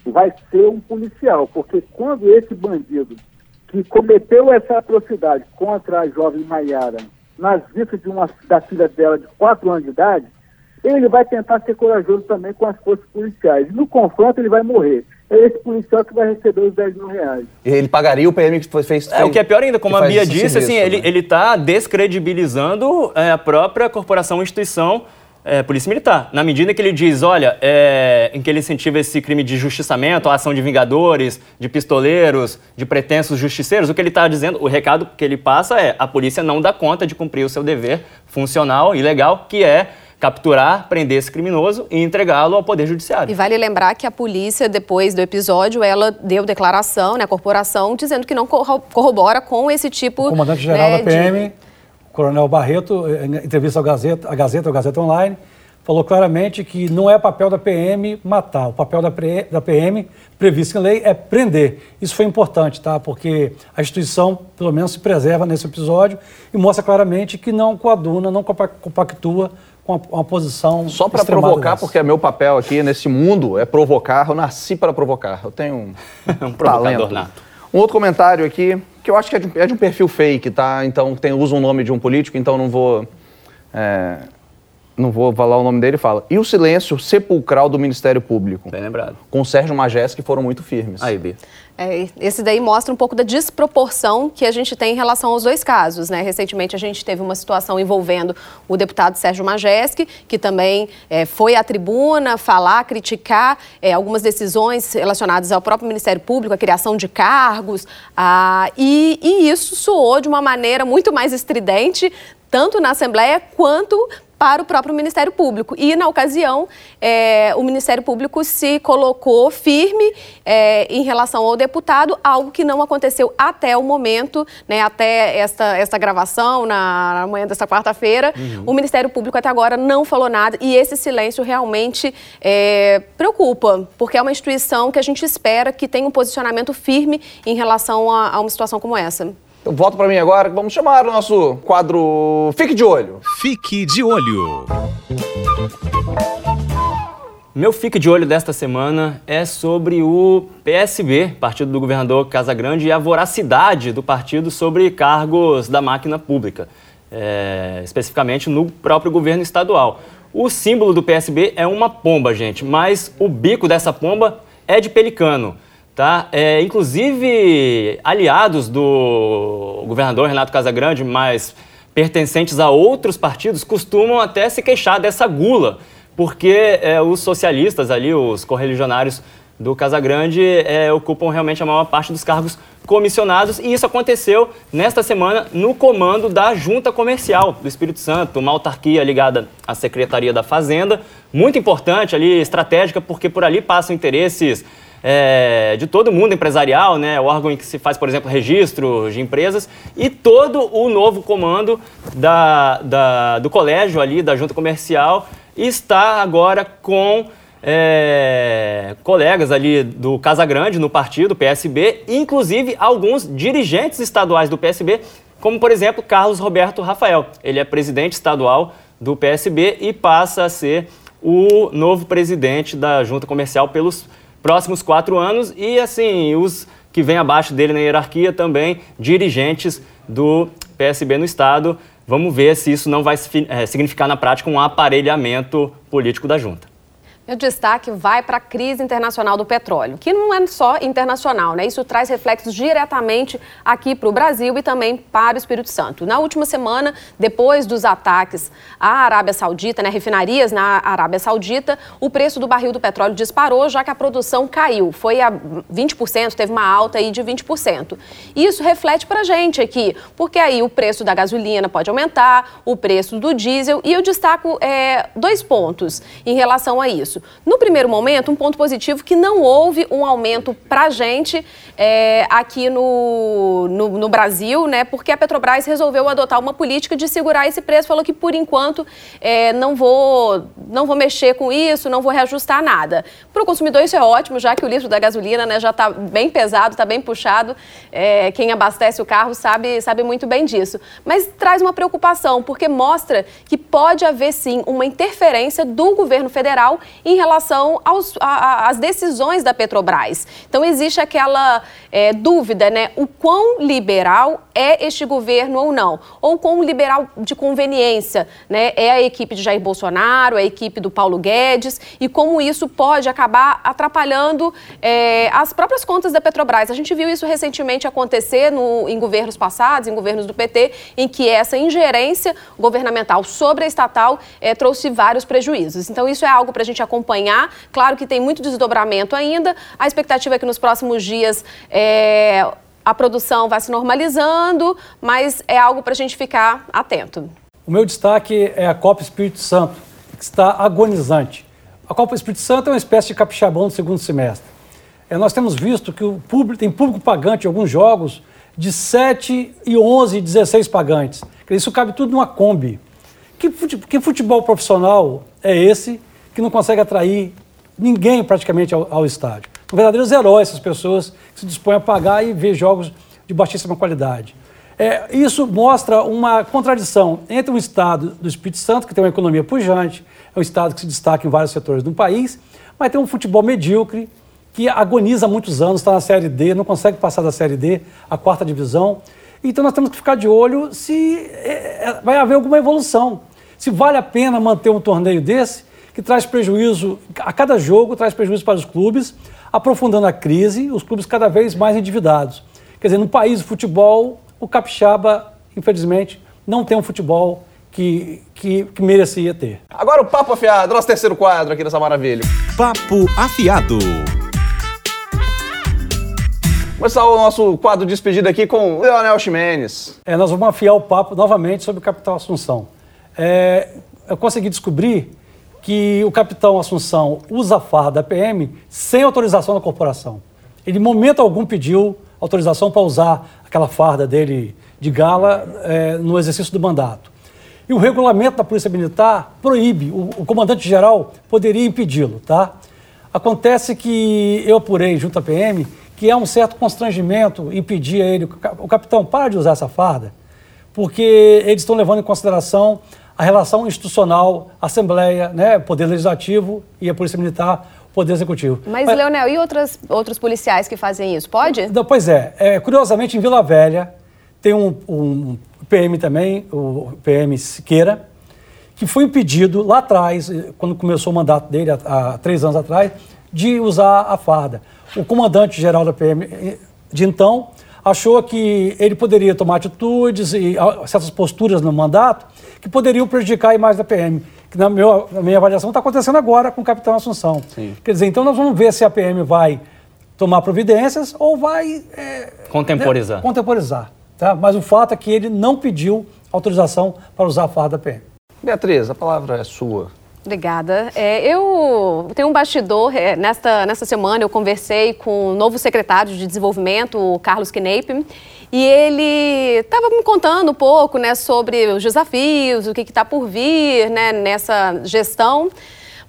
[0.06, 3.16] vai ser um policial, porque quando esse bandido
[3.68, 6.98] que cometeu essa atrocidade contra a jovem Maiara
[7.38, 10.28] nas vistas de uma, da filha dela de 4 anos de idade,
[10.84, 13.72] ele vai tentar ser corajoso também com as forças policiais.
[13.74, 15.06] No confronto, ele vai morrer.
[15.30, 17.46] É esse policial que vai receber os 10 mil reais.
[17.64, 19.12] Ele pagaria o PM que foi- fez.
[19.12, 21.08] É, o que é pior ainda, como a Bia disse, serviço, assim, ele, né?
[21.08, 25.04] ele tá descredibilizando é, a própria corporação instituição
[25.44, 26.30] é, Polícia Militar.
[26.34, 30.28] Na medida que ele diz, olha, é, em que ele incentiva esse crime de justiçamento,
[30.30, 34.68] a ação de vingadores, de pistoleiros, de pretensos justiceiros, o que ele está dizendo, o
[34.68, 38.02] recado que ele passa é a polícia não dá conta de cumprir o seu dever
[38.26, 39.90] funcional e legal, que é
[40.20, 43.32] capturar, prender esse criminoso e entregá-lo ao Poder Judiciário.
[43.32, 47.96] E vale lembrar que a polícia, depois do episódio, ela deu declaração, né, a corporação,
[47.96, 51.48] dizendo que não corro- corrobora com esse tipo O comandante-geral né, da PM,
[52.10, 55.38] o coronel Barreto, em entrevista ao Gazeta, à Gazeta, ao Gazeta Online,
[55.86, 58.68] falou claramente que não é papel da PM matar.
[58.68, 61.80] O papel da, pre- da PM, previsto em lei, é prender.
[62.02, 63.00] Isso foi importante, tá?
[63.00, 66.20] Porque a instituição, pelo menos, se preserva nesse episódio
[66.54, 69.52] e mostra claramente que não coaduna, não compa- compactua
[69.98, 71.80] com uma posição Só para provocar, dessa.
[71.86, 74.30] porque é meu papel aqui nesse mundo é provocar.
[74.30, 75.40] Eu nasci para provocar.
[75.44, 75.94] Eu tenho um,
[76.46, 77.10] Um talento.
[77.14, 77.42] nato.
[77.74, 80.08] Um outro comentário aqui, que eu acho que é de, um- é de um perfil
[80.08, 80.86] fake, tá?
[80.86, 83.08] Então tem, usa um nome de um político, então não vou.
[83.74, 84.18] é,
[84.98, 86.26] não vou falar o nome dele fala.
[86.30, 88.70] E o silêncio sepulcral do Ministério Público?
[88.70, 89.16] Bem lembrado.
[89.32, 91.02] Com o Sérgio Magés, que foram muito firmes.
[91.02, 91.36] Aí, Bia.
[91.82, 95.44] É, esse daí mostra um pouco da desproporção que a gente tem em relação aos
[95.44, 96.10] dois casos.
[96.10, 96.22] Né?
[96.22, 98.36] Recentemente, a gente teve uma situação envolvendo
[98.68, 104.92] o deputado Sérgio Majeschi, que também é, foi à tribuna falar, criticar é, algumas decisões
[104.92, 107.88] relacionadas ao próprio Ministério Público, a criação de cargos,
[108.18, 112.12] ah, e, e isso soou de uma maneira muito mais estridente,
[112.52, 113.96] tanto na Assembleia quanto
[114.40, 115.76] para o próprio Ministério Público.
[115.78, 116.68] E, na ocasião,
[117.02, 120.14] é, o Ministério Público se colocou firme
[120.46, 125.78] é, em relação ao deputado, algo que não aconteceu até o momento, né, até esta,
[125.78, 128.34] esta gravação, na, na manhã desta quarta-feira.
[128.66, 134.18] O Ministério Público até agora não falou nada e esse silêncio realmente é, preocupa, porque
[134.18, 138.30] é uma instituição que a gente espera que tenha um posicionamento firme em relação a,
[138.30, 139.36] a uma situação como essa.
[139.62, 143.20] Então, volta para mim agora, vamos chamar o nosso quadro Fique de Olho.
[143.40, 144.66] Fique de olho.
[147.54, 152.92] Meu fique de olho desta semana é sobre o PSB, partido do governador Casagrande, e
[152.92, 156.70] a voracidade do partido sobre cargos da máquina pública,
[157.12, 160.00] é, especificamente no próprio governo estadual.
[160.34, 164.90] O símbolo do PSB é uma pomba, gente, mas o bico dessa pomba é de
[164.90, 165.58] pelicano.
[166.00, 166.30] Tá?
[166.32, 171.54] É, inclusive, aliados do governador Renato Casagrande, mas
[171.94, 175.80] pertencentes a outros partidos, costumam até se queixar dessa gula
[176.16, 179.22] porque é, os socialistas ali, os correligionários
[179.60, 185.04] do Casagrande, é, ocupam realmente a maior parte dos cargos comissionados e isso aconteceu nesta
[185.04, 190.44] semana no comando da Junta Comercial do Espírito Santo, uma autarquia ligada à Secretaria da
[190.44, 191.02] Fazenda,
[191.34, 194.64] muito importante ali, estratégica, porque por ali passam interesses
[195.04, 199.10] é, de todo mundo empresarial, né, o órgão em que se faz, por exemplo, registro
[199.12, 201.80] de empresas, e todo o novo comando
[202.16, 207.26] da, da, do colégio ali, da junta comercial, está agora com
[207.62, 215.02] é, colegas ali do Casa Grande, no partido, PSB, inclusive alguns dirigentes estaduais do PSB,
[215.40, 217.28] como por exemplo Carlos Roberto Rafael.
[217.44, 220.88] Ele é presidente estadual do PSB e passa a ser
[221.22, 224.06] o novo presidente da junta comercial pelos
[224.42, 230.50] próximos quatro anos e assim os que vêm abaixo dele na hierarquia também dirigentes do
[230.78, 231.78] PSB no estado.
[232.08, 233.16] Vamos ver se isso não vai
[233.48, 236.68] é, significar na prática um aparelhamento político da junta.
[237.30, 241.64] Meu destaque vai para a crise internacional do petróleo, que não é só internacional, né?
[241.64, 246.08] Isso traz reflexos diretamente aqui para o Brasil e também para o Espírito Santo.
[246.08, 252.10] Na última semana, depois dos ataques à Arábia Saudita, né, refinarias na Arábia Saudita, o
[252.10, 254.92] preço do barril do petróleo disparou, já que a produção caiu.
[254.92, 257.96] Foi a 20%, teve uma alta aí de 20%.
[258.36, 262.64] E isso reflete para a gente aqui, porque aí o preço da gasolina pode aumentar,
[262.66, 267.24] o preço do diesel, e eu destaco é, dois pontos em relação a isso isso.
[267.46, 271.46] No primeiro momento, um ponto positivo que não houve um aumento para a gente
[271.78, 274.84] é, aqui no, no, no, Brasil, né?
[274.84, 278.86] Porque a Petrobras resolveu adotar uma política de segurar esse preço, falou que por enquanto
[279.22, 283.06] é, não, vou, não vou mexer com isso, não vou reajustar nada.
[283.32, 285.90] Para o consumidor isso é ótimo, já que o litro da gasolina né, já está
[285.90, 287.56] bem pesado, está bem puxado.
[287.92, 290.80] É, quem abastece o carro sabe, sabe muito bem disso.
[291.06, 296.80] Mas traz uma preocupação, porque mostra que pode haver sim uma interferência do governo federal
[297.16, 300.28] relação aos, a, às decisões da Petrobras.
[300.48, 302.92] Então, existe aquela é, dúvida, né?
[302.96, 306.00] O quão liberal é este governo ou não?
[306.22, 308.74] Ou quão liberal de conveniência, né?
[308.76, 312.68] É a equipe de Jair Bolsonaro, é a equipe do Paulo Guedes, e como isso
[312.68, 316.70] pode acabar atrapalhando é, as próprias contas da Petrobras.
[316.70, 321.08] A gente viu isso recentemente acontecer no, em governos passados, em governos do PT, em
[321.08, 325.90] que essa ingerência governamental sobre a estatal é, trouxe vários prejuízos.
[325.90, 327.54] Então, isso é algo para a gente acompanhar acompanhar.
[327.72, 329.56] Claro que tem muito desdobramento ainda.
[329.78, 332.46] A expectativa é que nos próximos dias é,
[332.84, 337.30] a produção vá se normalizando, mas é algo para a gente ficar atento.
[337.66, 339.76] O meu destaque é a Copa Espírito Santo,
[340.18, 341.46] que está agonizante.
[341.88, 344.48] A Copa Espírito Santo é uma espécie de capixabão do segundo semestre.
[345.10, 348.22] É, nós temos visto que o público, tem público pagante em alguns jogos
[348.58, 351.24] de 7 e 11 16 pagantes.
[351.50, 352.80] Isso cabe tudo numa Kombi.
[353.40, 356.02] Que futebol, profissional é esse
[356.34, 357.34] que não consegue atrair
[357.78, 359.50] ninguém praticamente ao, ao estádio.
[359.70, 362.92] São verdadeiros heróis essas pessoas que se dispõem a pagar e ver jogos
[363.28, 364.36] de baixíssima qualidade.
[364.78, 369.44] É, isso mostra uma contradição entre um Estado do Espírito Santo, que tem uma economia
[369.44, 372.40] pujante, é um Estado que se destaca em vários setores do país,
[372.80, 374.08] mas tem um futebol medíocre,
[374.54, 377.82] que agoniza há muitos anos, está na Série D, não consegue passar da Série D,
[378.10, 379.02] a quarta divisão.
[379.44, 383.22] Então nós temos que ficar de olho se é, é vai haver alguma evolução.
[383.58, 388.14] Se vale a pena manter um torneio desse, que traz prejuízo, a cada jogo traz
[388.14, 389.16] prejuízo para os clubes,
[389.52, 392.44] aprofundando a crise, os clubes cada vez mais endividados.
[392.80, 398.66] Quer dizer, no país do futebol, o capixaba, infelizmente, não tem um futebol que, que,
[398.66, 399.62] que merecia ter.
[399.70, 402.24] Agora o Papo Afiado, nosso terceiro quadro aqui dessa maravilha.
[402.58, 403.78] Papo Afiado.
[406.78, 410.00] Começar o nosso quadro de despedida aqui com Leonel Ximenes.
[410.06, 412.70] É, nós vamos afiar o papo novamente sobre o Capital Assunção.
[413.18, 413.68] É,
[414.08, 415.12] eu consegui descobrir
[415.62, 420.22] que o capitão Assunção usa a farda da PM sem autorização da corporação.
[420.66, 426.18] Ele, em momento algum, pediu autorização para usar aquela farda dele de gala é, no
[426.18, 427.12] exercício do mandato.
[427.68, 432.54] E o regulamento da Polícia Militar proíbe, o, o comandante-geral poderia impedi-lo, tá?
[433.14, 438.26] Acontece que eu apurei junto à PM que há um certo constrangimento impedir ele,
[438.58, 440.14] o capitão, para de usar essa farda,
[440.74, 442.80] porque eles estão levando em consideração
[443.20, 448.62] a relação institucional, Assembleia, né, Poder Legislativo e a Polícia Militar, Poder Executivo.
[448.66, 451.30] Mas, Mas Leonel, e outras, outros policiais que fazem isso?
[451.30, 451.68] Pode?
[451.68, 453.94] Não, pois é, é, Curiosamente, em Vila Velha,
[454.42, 458.08] tem um, um PM também, o PM Siqueira,
[458.74, 462.90] que foi impedido lá atrás, quando começou o mandato dele, há, há três anos atrás,
[463.34, 464.62] de usar a farda.
[464.96, 466.58] O comandante-geral da PM
[466.90, 467.50] de então
[467.84, 470.56] achou que ele poderia tomar atitudes e
[470.86, 472.26] certas posturas no mandato
[472.62, 474.24] que poderiam prejudicar a imagem da PM.
[474.50, 477.42] Que na, meu, na minha avaliação está acontecendo agora com o capitão Assunção.
[477.50, 477.76] Sim.
[477.84, 479.60] Quer dizer, então nós vamos ver se a PM vai
[480.18, 481.84] tomar providências ou vai...
[481.96, 483.18] É, contemporizar.
[483.18, 483.92] Né, contemporizar.
[484.18, 484.36] Tá?
[484.36, 488.02] Mas o fato é que ele não pediu autorização para usar a farda da PM.
[488.44, 489.92] Beatriz, a palavra é sua.
[490.26, 490.92] Obrigada.
[490.96, 492.96] É, eu tenho um bastidor.
[492.96, 498.06] É, nesta, nesta semana eu conversei com o novo secretário de Desenvolvimento, o Carlos Kneip,
[498.52, 503.28] e ele estava me contando um pouco né, sobre os desafios, o que está por
[503.28, 505.50] vir né, nessa gestão.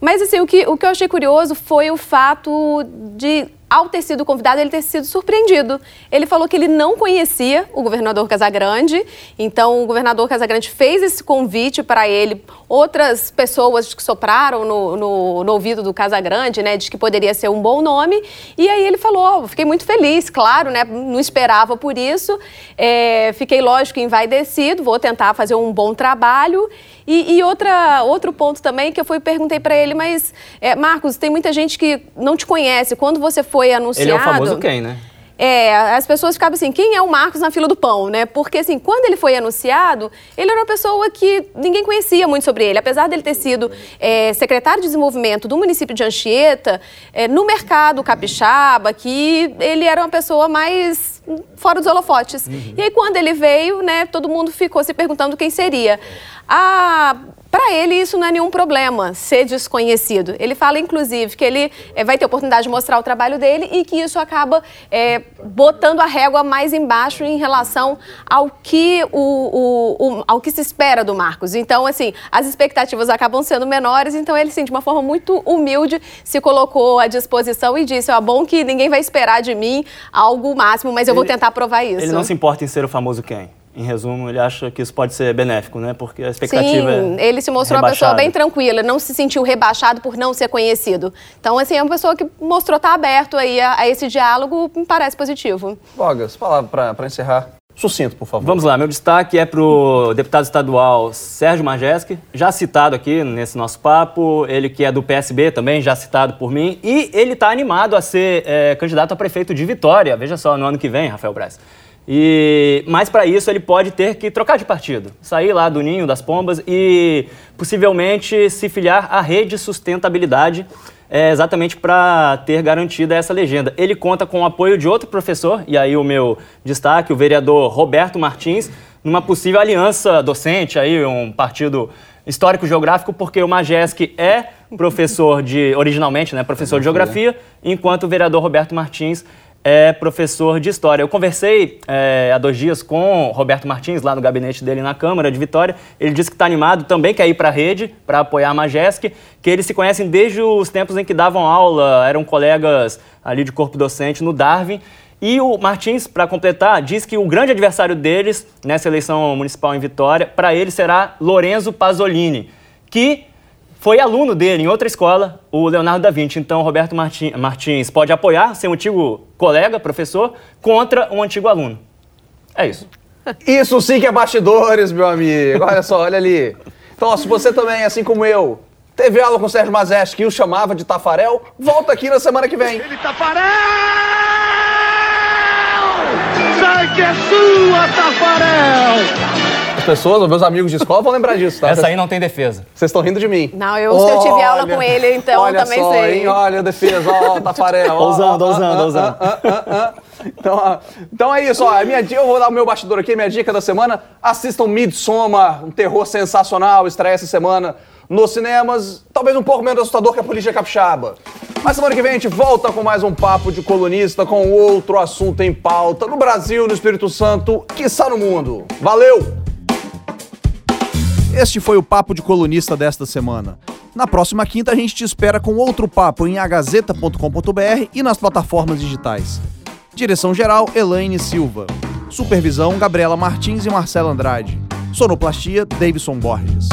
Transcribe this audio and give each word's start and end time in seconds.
Mas 0.01 0.23
assim, 0.23 0.41
o 0.41 0.47
que, 0.47 0.67
o 0.67 0.77
que 0.77 0.87
eu 0.87 0.91
achei 0.91 1.07
curioso 1.07 1.55
foi 1.55 1.91
o 1.91 1.97
fato 1.97 2.83
de 3.17 3.49
ao 3.71 3.89
ter 3.89 4.03
sido 4.03 4.25
convidado, 4.25 4.61
ele 4.61 4.69
ter 4.69 4.83
sido 4.83 5.07
surpreendido. 5.07 5.81
Ele 6.11 6.27
falou 6.27 6.49
que 6.49 6.57
ele 6.57 6.67
não 6.67 6.97
conhecia 6.97 7.71
o 7.73 7.83
governador 7.83 8.29
Casagrande, 8.29 9.07
então 9.39 9.85
o 9.85 9.87
governador 9.87 10.29
Casagrande 10.29 10.69
fez 10.69 11.05
esse 11.05 11.23
convite 11.23 11.81
para 11.81 12.09
ele. 12.09 12.45
Outras 12.69 13.31
pessoas 13.31 13.95
que 13.95 14.03
sopraram 14.03 14.65
no, 14.65 14.97
no, 14.97 15.45
no, 15.45 15.53
ouvido 15.53 15.85
do 15.85 15.95
Casagrande, 15.95 16.63
né, 16.63 16.77
de 16.77 16.91
que 16.91 16.99
poderia 16.99 17.33
ser 17.33 17.49
um 17.49 17.63
bom 17.63 17.81
nome. 17.81 18.21
E 18.59 18.69
aí 18.69 18.85
ele 18.85 18.99
falou: 18.99 19.45
oh, 19.45 19.49
fiquei 19.49 19.65
muito 19.65 19.85
feliz, 19.85 20.29
claro, 20.29 20.71
né, 20.71 20.83
não 20.83 21.21
esperava 21.21 21.77
por 21.77 21.97
isso. 21.97 22.37
É, 22.77 23.33
fiquei, 23.35 23.61
lógico, 23.61 24.01
envaidecido, 24.01 24.83
vou 24.83 24.99
tentar 24.99 25.33
fazer 25.35 25.55
um 25.55 25.73
bom 25.73 25.95
trabalho. 25.95 26.69
E, 27.07 27.37
e, 27.37 27.43
outra, 27.43 28.05
outro 28.05 28.33
ponto 28.33 28.63
também 28.63 28.93
que 28.93 29.01
eu 29.01 29.05
fui 29.05 29.19
perguntei 29.19 29.59
para 29.59 29.75
ele, 29.75 29.95
mas 29.95 30.33
é, 30.61 30.77
Marcos, 30.77 31.17
tem 31.17 31.29
muita 31.29 31.53
gente 31.53 31.77
que 31.77 32.03
não 32.17 32.37
te 32.37 32.47
conhece. 32.47 32.95
Quando 32.95 33.19
você 33.19 33.43
foi 33.61 33.75
anunciado. 33.75 34.09
Ele 34.09 34.17
é 34.17 34.21
o 34.21 34.25
famoso 34.25 34.59
quem, 34.59 34.81
né? 34.81 34.97
É, 35.43 35.95
as 35.97 36.07
pessoas 36.07 36.35
ficavam 36.35 36.55
assim, 36.55 36.71
quem 36.71 36.95
é 36.95 37.01
o 37.01 37.09
Marcos 37.09 37.41
na 37.41 37.51
fila 37.51 37.67
do 37.67 37.75
pão, 37.75 38.11
né? 38.11 38.27
Porque, 38.27 38.59
assim, 38.59 38.79
quando 38.79 39.07
ele 39.07 39.17
foi 39.17 39.35
anunciado, 39.35 40.13
ele 40.37 40.51
era 40.51 40.61
uma 40.61 40.67
pessoa 40.67 41.11
que 41.11 41.47
ninguém 41.55 41.83
conhecia 41.83 42.29
muito 42.29 42.45
sobre 42.45 42.65
ele. 42.65 42.79
Apesar 42.79 43.09
dele 43.09 43.23
ter 43.23 43.35
sido 43.35 43.71
é, 43.99 44.35
secretário 44.35 44.83
de 44.83 44.89
desenvolvimento 44.89 45.49
do 45.49 45.57
município 45.57 45.95
de 45.95 46.05
Anchieta, 46.05 46.79
é, 47.11 47.27
no 47.27 47.47
mercado 47.47 48.03
capixaba, 48.03 48.93
que 48.93 49.55
ele 49.59 49.87
era 49.87 50.03
uma 50.03 50.11
pessoa 50.11 50.47
mais 50.47 51.20
fora 51.57 51.81
dos 51.81 51.87
holofotes. 51.87 52.47
Uhum. 52.47 52.75
E 52.77 52.83
aí, 52.83 52.91
quando 52.91 53.17
ele 53.17 53.33
veio, 53.33 53.83
né, 53.83 54.07
todo 54.07 54.29
mundo 54.29 54.51
ficou 54.51 54.83
se 54.83 54.95
perguntando 54.95 55.37
quem 55.37 55.51
seria. 55.51 55.99
A 56.49 57.17
para 57.51 57.73
ele, 57.73 57.97
isso 57.97 58.17
não 58.17 58.29
é 58.29 58.31
nenhum 58.31 58.49
problema, 58.49 59.13
ser 59.13 59.45
desconhecido. 59.45 60.37
Ele 60.39 60.55
fala, 60.55 60.79
inclusive, 60.79 61.37
que 61.37 61.45
ele 61.45 61.73
é, 61.97 62.05
vai 62.05 62.17
ter 62.17 62.25
oportunidade 62.25 62.63
de 62.63 62.69
mostrar 62.69 62.97
o 62.97 63.03
trabalho 63.03 63.41
dele 63.41 63.69
e 63.73 63.85
que 63.85 63.97
isso 63.97 64.21
acaba 64.21 64.63
é, 64.89 65.23
botando 65.43 65.99
a 65.99 66.07
régua 66.07 66.45
mais 66.45 66.73
embaixo 66.73 67.25
em 67.25 67.39
relação 67.39 67.99
ao 68.25 68.49
que, 68.63 69.05
o, 69.11 69.19
o, 69.19 69.97
o, 70.21 70.25
ao 70.29 70.41
que 70.41 70.53
se 70.53 70.61
espera 70.61 71.03
do 71.03 71.13
Marcos. 71.13 71.57
Então, 71.57 71.87
assim, 71.89 72.13
as 72.31 72.47
expectativas 72.47 73.09
acabam 73.09 73.43
sendo 73.43 73.67
menores, 73.67 74.15
então 74.15 74.37
ele, 74.37 74.53
sim, 74.53 74.65
de 74.65 74.71
uma 74.71 74.81
forma 74.81 75.03
muito 75.03 75.41
humilde, 75.41 76.01
se 76.23 76.41
colocou 76.41 77.01
à 77.01 77.09
disposição 77.09 77.77
e 77.77 77.85
disse, 77.85 78.13
ó, 78.13 78.21
bom 78.21 78.47
que 78.47 78.63
ninguém 78.63 78.89
vai 78.89 79.01
esperar 79.01 79.43
de 79.43 79.57
mim 79.57 79.85
algo 80.13 80.55
máximo, 80.55 80.93
mas 80.93 81.09
eu 81.11 81.13
ele, 81.13 81.17
vou 81.17 81.25
tentar 81.25 81.51
provar 81.51 81.85
isso. 81.85 82.03
Ele 82.03 82.13
não 82.13 82.25
se 82.25 82.33
importa 82.33 82.65
em 82.65 82.67
ser 82.67 82.85
o 82.85 82.89
famoso 82.89 83.23
quem? 83.23 83.51
em 83.75 83.85
resumo, 83.85 84.29
ele 84.29 84.39
acha 84.39 84.71
que 84.71 84.83
isso 84.83 84.93
pode 84.93 85.15
ser 85.15 85.33
benéfico, 85.33 85.79
né? 85.79 85.95
Porque 85.95 86.25
a 86.25 86.31
expectativa 86.31 86.91
Sim, 86.91 87.17
é 87.19 87.29
ele 87.29 87.41
se 87.41 87.51
mostrou 87.51 87.77
rebaixada. 87.77 88.13
uma 88.13 88.15
pessoa 88.15 88.15
bem 88.15 88.31
tranquila, 88.31 88.83
não 88.83 88.99
se 88.99 89.15
sentiu 89.15 89.43
rebaixado 89.43 90.01
por 90.01 90.17
não 90.17 90.35
ser 90.35 90.49
conhecido. 90.49 91.13
Então, 91.41 91.59
assim, 91.59 91.77
é 91.77 91.83
uma 91.83 91.91
pessoa 91.91 92.17
que 92.17 92.27
mostrou 92.41 92.77
estar 92.77 92.93
aberto 92.93 93.37
aí 93.37 93.61
a, 93.61 93.79
a 93.79 93.89
esse 93.89 94.09
diálogo, 94.09 94.71
me 94.75 94.85
parece 94.85 95.17
positivo. 95.17 95.79
Bogas, 95.97 96.37
palavra 96.37 96.95
para 96.95 97.07
encerrar. 97.07 97.60
Sucinto, 97.81 98.15
por 98.15 98.29
favor. 98.29 98.47
Vamos 98.47 98.63
lá, 98.63 98.77
meu 98.77 98.87
destaque 98.87 99.39
é 99.39 99.47
para 99.47 99.59
o 99.59 100.13
deputado 100.13 100.45
estadual 100.45 101.15
Sérgio 101.15 101.65
Majeski, 101.65 102.19
já 102.35 102.53
citado 102.53 102.95
aqui 102.95 103.25
nesse 103.25 103.57
nosso 103.57 103.81
papo, 103.81 104.45
ele 104.51 104.69
que 104.69 104.85
é 104.85 104.93
do 104.93 105.03
PSB 105.03 105.51
também, 105.51 105.81
já 105.81 105.97
citado 105.97 106.35
por 106.35 106.51
mim, 106.51 106.79
e 106.83 107.11
ele 107.15 107.33
está 107.33 107.49
animado 107.49 107.97
a 107.97 108.03
ser 108.03 108.43
é, 108.45 108.75
candidato 108.75 109.13
a 109.13 109.17
prefeito 109.17 109.55
de 109.55 109.65
Vitória, 109.65 110.15
veja 110.15 110.37
só, 110.37 110.59
no 110.59 110.67
ano 110.67 110.77
que 110.77 110.91
vem, 110.91 111.09
Rafael 111.09 111.33
Braz. 111.33 111.59
E, 112.07 112.85
mas 112.87 113.09
para 113.09 113.25
isso 113.25 113.49
ele 113.49 113.61
pode 113.61 113.93
ter 113.93 114.17
que 114.17 114.31
trocar 114.31 114.59
de 114.59 114.67
partido, 114.67 115.11
sair 115.23 115.55
lá 115.55 115.71
do 115.71 115.81
ninho 115.81 116.07
das 116.07 116.21
pombas 116.21 116.63
e 116.69 117.29
possivelmente 117.57 118.51
se 118.51 118.69
filiar 118.69 119.09
à 119.11 119.23
rede 119.23 119.57
sustentabilidade, 119.57 120.67
é, 121.11 121.31
exatamente 121.31 121.77
para 121.77 122.37
ter 122.47 122.63
garantida 122.63 123.17
essa 123.17 123.33
legenda. 123.33 123.75
Ele 123.77 123.97
conta 123.97 124.25
com 124.25 124.43
o 124.43 124.45
apoio 124.45 124.79
de 124.79 124.87
outro 124.87 125.09
professor, 125.09 125.65
e 125.67 125.77
aí 125.77 125.97
o 125.97 126.05
meu 126.05 126.39
destaque, 126.65 127.13
o 127.13 127.17
vereador 127.17 127.73
Roberto 127.73 128.19
Martins, 128.19 128.71
numa 129.03 129.21
possível 129.21 129.61
aliança 129.61 130.23
docente, 130.23 130.79
aí 130.79 131.05
um 131.05 131.33
partido 131.33 131.91
histórico-geográfico, 132.25 133.13
porque 133.13 133.43
o 133.43 133.49
Majesc 133.49 134.15
é 134.17 134.45
professor 134.77 135.43
de, 135.43 135.75
originalmente, 135.75 136.35
né, 136.35 136.45
professor 136.45 136.79
de 136.79 136.85
geografia, 136.85 137.37
enquanto 137.65 138.05
o 138.05 138.09
vereador 138.09 138.41
Roberto 138.41 138.73
Martins 138.73 139.25
é 139.63 139.93
professor 139.93 140.59
de 140.59 140.71
História. 140.71 141.03
Eu 141.03 141.09
conversei 141.09 141.81
é, 141.87 142.33
há 142.35 142.39
dois 142.39 142.57
dias 142.57 142.83
com 142.83 143.31
Roberto 143.35 143.69
Martins, 143.69 144.03
lá 144.03 144.15
no 144.15 144.21
gabinete 144.21 144.65
dele 144.65 144.81
na 144.81 144.95
Câmara 144.95 145.31
de 145.31 145.39
Vitória. 145.39 145.77
Ele 145.99 146.15
disse 146.15 146.31
que 146.31 146.35
está 146.35 146.47
animado, 146.47 146.85
também 146.85 147.13
quer 147.13 147.29
ir 147.29 147.35
para 147.35 147.49
a 147.49 147.53
rede, 147.53 147.95
para 148.07 148.21
apoiar 148.21 148.51
a 148.51 148.55
Majesc, 148.55 149.13
que 149.43 149.51
eles 149.51 149.67
se 149.67 149.75
conhecem 149.75 150.09
desde 150.09 150.41
os 150.41 150.69
tempos 150.71 150.97
em 150.97 151.05
que 151.05 151.13
davam 151.13 151.45
aula, 151.45 152.09
eram 152.09 152.25
colegas 152.25 152.99
ali 153.23 153.45
de 153.45 153.53
corpo 153.53 153.77
docente 153.77 154.25
no 154.25 154.33
Darwin. 154.33 154.81
E 155.23 155.39
o 155.39 155.59
Martins, 155.59 156.07
para 156.07 156.27
completar, 156.27 156.81
diz 156.81 157.05
que 157.05 157.19
o 157.19 157.27
grande 157.27 157.53
adversário 157.53 157.95
deles 157.95 158.47
nessa 158.65 158.89
eleição 158.89 159.37
municipal 159.37 159.75
em 159.75 159.79
Vitória, 159.79 160.27
para 160.27 160.55
ele 160.55 160.71
será 160.71 161.17
Lorenzo 161.21 161.75
Pasolini, 161.75 162.49
que 162.89 163.25
foi 163.81 163.99
aluno 163.99 164.35
dele 164.35 164.63
em 164.65 164.69
outra 164.69 164.87
escola, 164.87 165.41
o 165.51 165.67
Leonardo 165.67 166.03
da 166.03 166.11
Vinci. 166.11 166.39
Então, 166.39 166.61
Roberto 166.61 166.95
Martins 166.95 167.89
pode 167.89 168.13
apoiar 168.13 168.55
seu 168.55 168.71
antigo 168.73 169.27
colega, 169.39 169.81
professor, 169.81 170.35
contra 170.61 171.09
um 171.11 171.23
antigo 171.23 171.49
aluno. 171.49 171.79
É 172.55 172.69
isso. 172.69 172.87
Isso 173.47 173.81
sim 173.81 173.99
que 173.99 174.07
é 174.07 174.13
bastidores, 174.13 174.93
meu 174.93 175.07
amigo. 175.07 175.65
Olha 175.65 175.83
só, 175.83 176.01
olha 176.01 176.19
ali. 176.19 176.55
Então, 176.95 177.09
ó, 177.09 177.17
se 177.17 177.27
você 177.27 177.55
também, 177.55 177.83
assim 177.83 178.05
como 178.05 178.25
eu, 178.27 178.61
teve 178.95 179.19
aula 179.19 179.39
com 179.39 179.47
o 179.47 179.51
Sérgio 179.51 179.73
Mazeschi 179.73 180.15
que 180.15 180.27
o 180.27 180.31
chamava 180.31 180.75
de 180.75 180.85
Tafarel, 180.85 181.43
volta 181.59 181.91
aqui 181.91 182.11
na 182.11 182.21
semana 182.21 182.47
que 182.49 182.59
vem. 182.59 182.77
Ele 182.77 182.99
Tafarel! 182.99 183.43
Sai 186.61 186.95
que 186.95 187.01
é 187.01 187.15
sua, 187.15 187.89
Tafarel! 187.97 189.50
As 189.91 189.99
pessoas, 189.99 190.23
os 190.23 190.29
meus 190.29 190.43
amigos 190.45 190.71
de 190.71 190.77
escola 190.77 191.03
vão 191.03 191.13
lembrar 191.13 191.37
disso, 191.37 191.61
tá? 191.61 191.69
Essa 191.69 191.89
aí 191.89 191.97
não 191.97 192.07
tem 192.07 192.21
defesa. 192.21 192.65
Vocês 192.73 192.91
estão 192.91 193.03
rindo 193.03 193.19
de 193.19 193.27
mim. 193.27 193.51
Não, 193.53 193.77
eu, 193.77 193.99
se 193.99 194.11
eu 194.13 194.21
tive 194.21 194.41
aula 194.41 194.65
com 194.65 194.81
ele, 194.81 195.17
então 195.17 195.43
olha 195.43 195.65
também 195.65 195.81
só, 195.81 195.93
sei. 195.93 196.21
Hein? 196.21 196.29
Olha 196.29 196.59
a 196.61 196.63
defesa, 196.63 197.11
ó, 197.11 197.39
o 197.39 197.41
Tafarel. 197.41 197.97
ousando, 197.97 198.45
ousando, 198.45 198.83
ousando. 198.85 199.17
Então, 200.23 200.81
então 201.13 201.35
é 201.35 201.43
isso, 201.43 201.65
ó. 201.65 201.71
A 201.71 201.85
minha, 201.85 202.07
eu 202.09 202.27
vou 202.27 202.39
dar 202.39 202.49
o 202.49 202.53
meu 202.53 202.65
bastidor 202.65 202.99
aqui, 202.99 203.17
minha 203.17 203.29
dica 203.29 203.53
da 203.53 203.61
semana. 203.61 204.01
Assistam 204.23 204.69
Midsommar, 204.69 205.65
um 205.65 205.71
terror 205.71 206.07
sensacional, 206.07 206.87
estreia 206.87 207.15
essa 207.15 207.27
semana 207.27 207.75
nos 208.09 208.31
cinemas. 208.31 209.05
Talvez 209.13 209.37
um 209.37 209.43
pouco 209.43 209.65
menos 209.65 209.81
assustador 209.81 210.13
que 210.13 210.21
a 210.21 210.23
Polícia 210.23 210.53
Capixaba. 210.53 211.17
Mas 211.65 211.75
semana 211.75 211.95
que 211.95 212.03
vem 212.03 212.11
a 212.11 212.15
gente 212.15 212.29
volta 212.29 212.71
com 212.71 212.83
mais 212.83 213.03
um 213.03 213.13
papo 213.13 213.51
de 213.51 213.63
colunista 213.63 214.25
com 214.25 214.53
outro 214.53 214.99
assunto 214.99 215.41
em 215.41 215.53
pauta 215.53 216.07
no 216.07 216.17
Brasil, 216.17 216.69
no 216.69 216.75
Espírito 216.75 217.09
Santo, 217.09 217.65
que 217.75 217.83
está 217.83 218.09
no 218.09 218.19
mundo. 218.19 218.67
Valeu! 218.81 219.50
Este 221.35 221.61
foi 221.61 221.77
o 221.77 221.83
Papo 221.83 222.13
de 222.13 222.23
Colunista 222.23 222.77
desta 222.77 223.07
semana. 223.07 223.59
Na 223.95 224.07
próxima 224.07 224.45
quinta 224.45 224.73
a 224.73 224.75
gente 224.75 224.95
te 224.95 225.05
espera 225.05 225.39
com 225.39 225.55
outro 225.55 225.87
papo 225.87 226.27
em 226.27 226.39
agazeta.com.br 226.39 227.89
e 227.95 228.03
nas 228.03 228.19
plataformas 228.19 228.81
digitais. 228.81 229.41
Direção 229.95 230.35
geral 230.35 230.69
Elaine 230.75 231.19
Silva. 231.19 231.67
Supervisão 232.09 232.79
Gabriela 232.79 233.17
Martins 233.17 233.65
e 233.65 233.71
Marcelo 233.71 234.09
Andrade. 234.09 234.61
Sonoplastia 234.93 235.65
Davidson 235.65 236.19
Borges. 236.19 236.69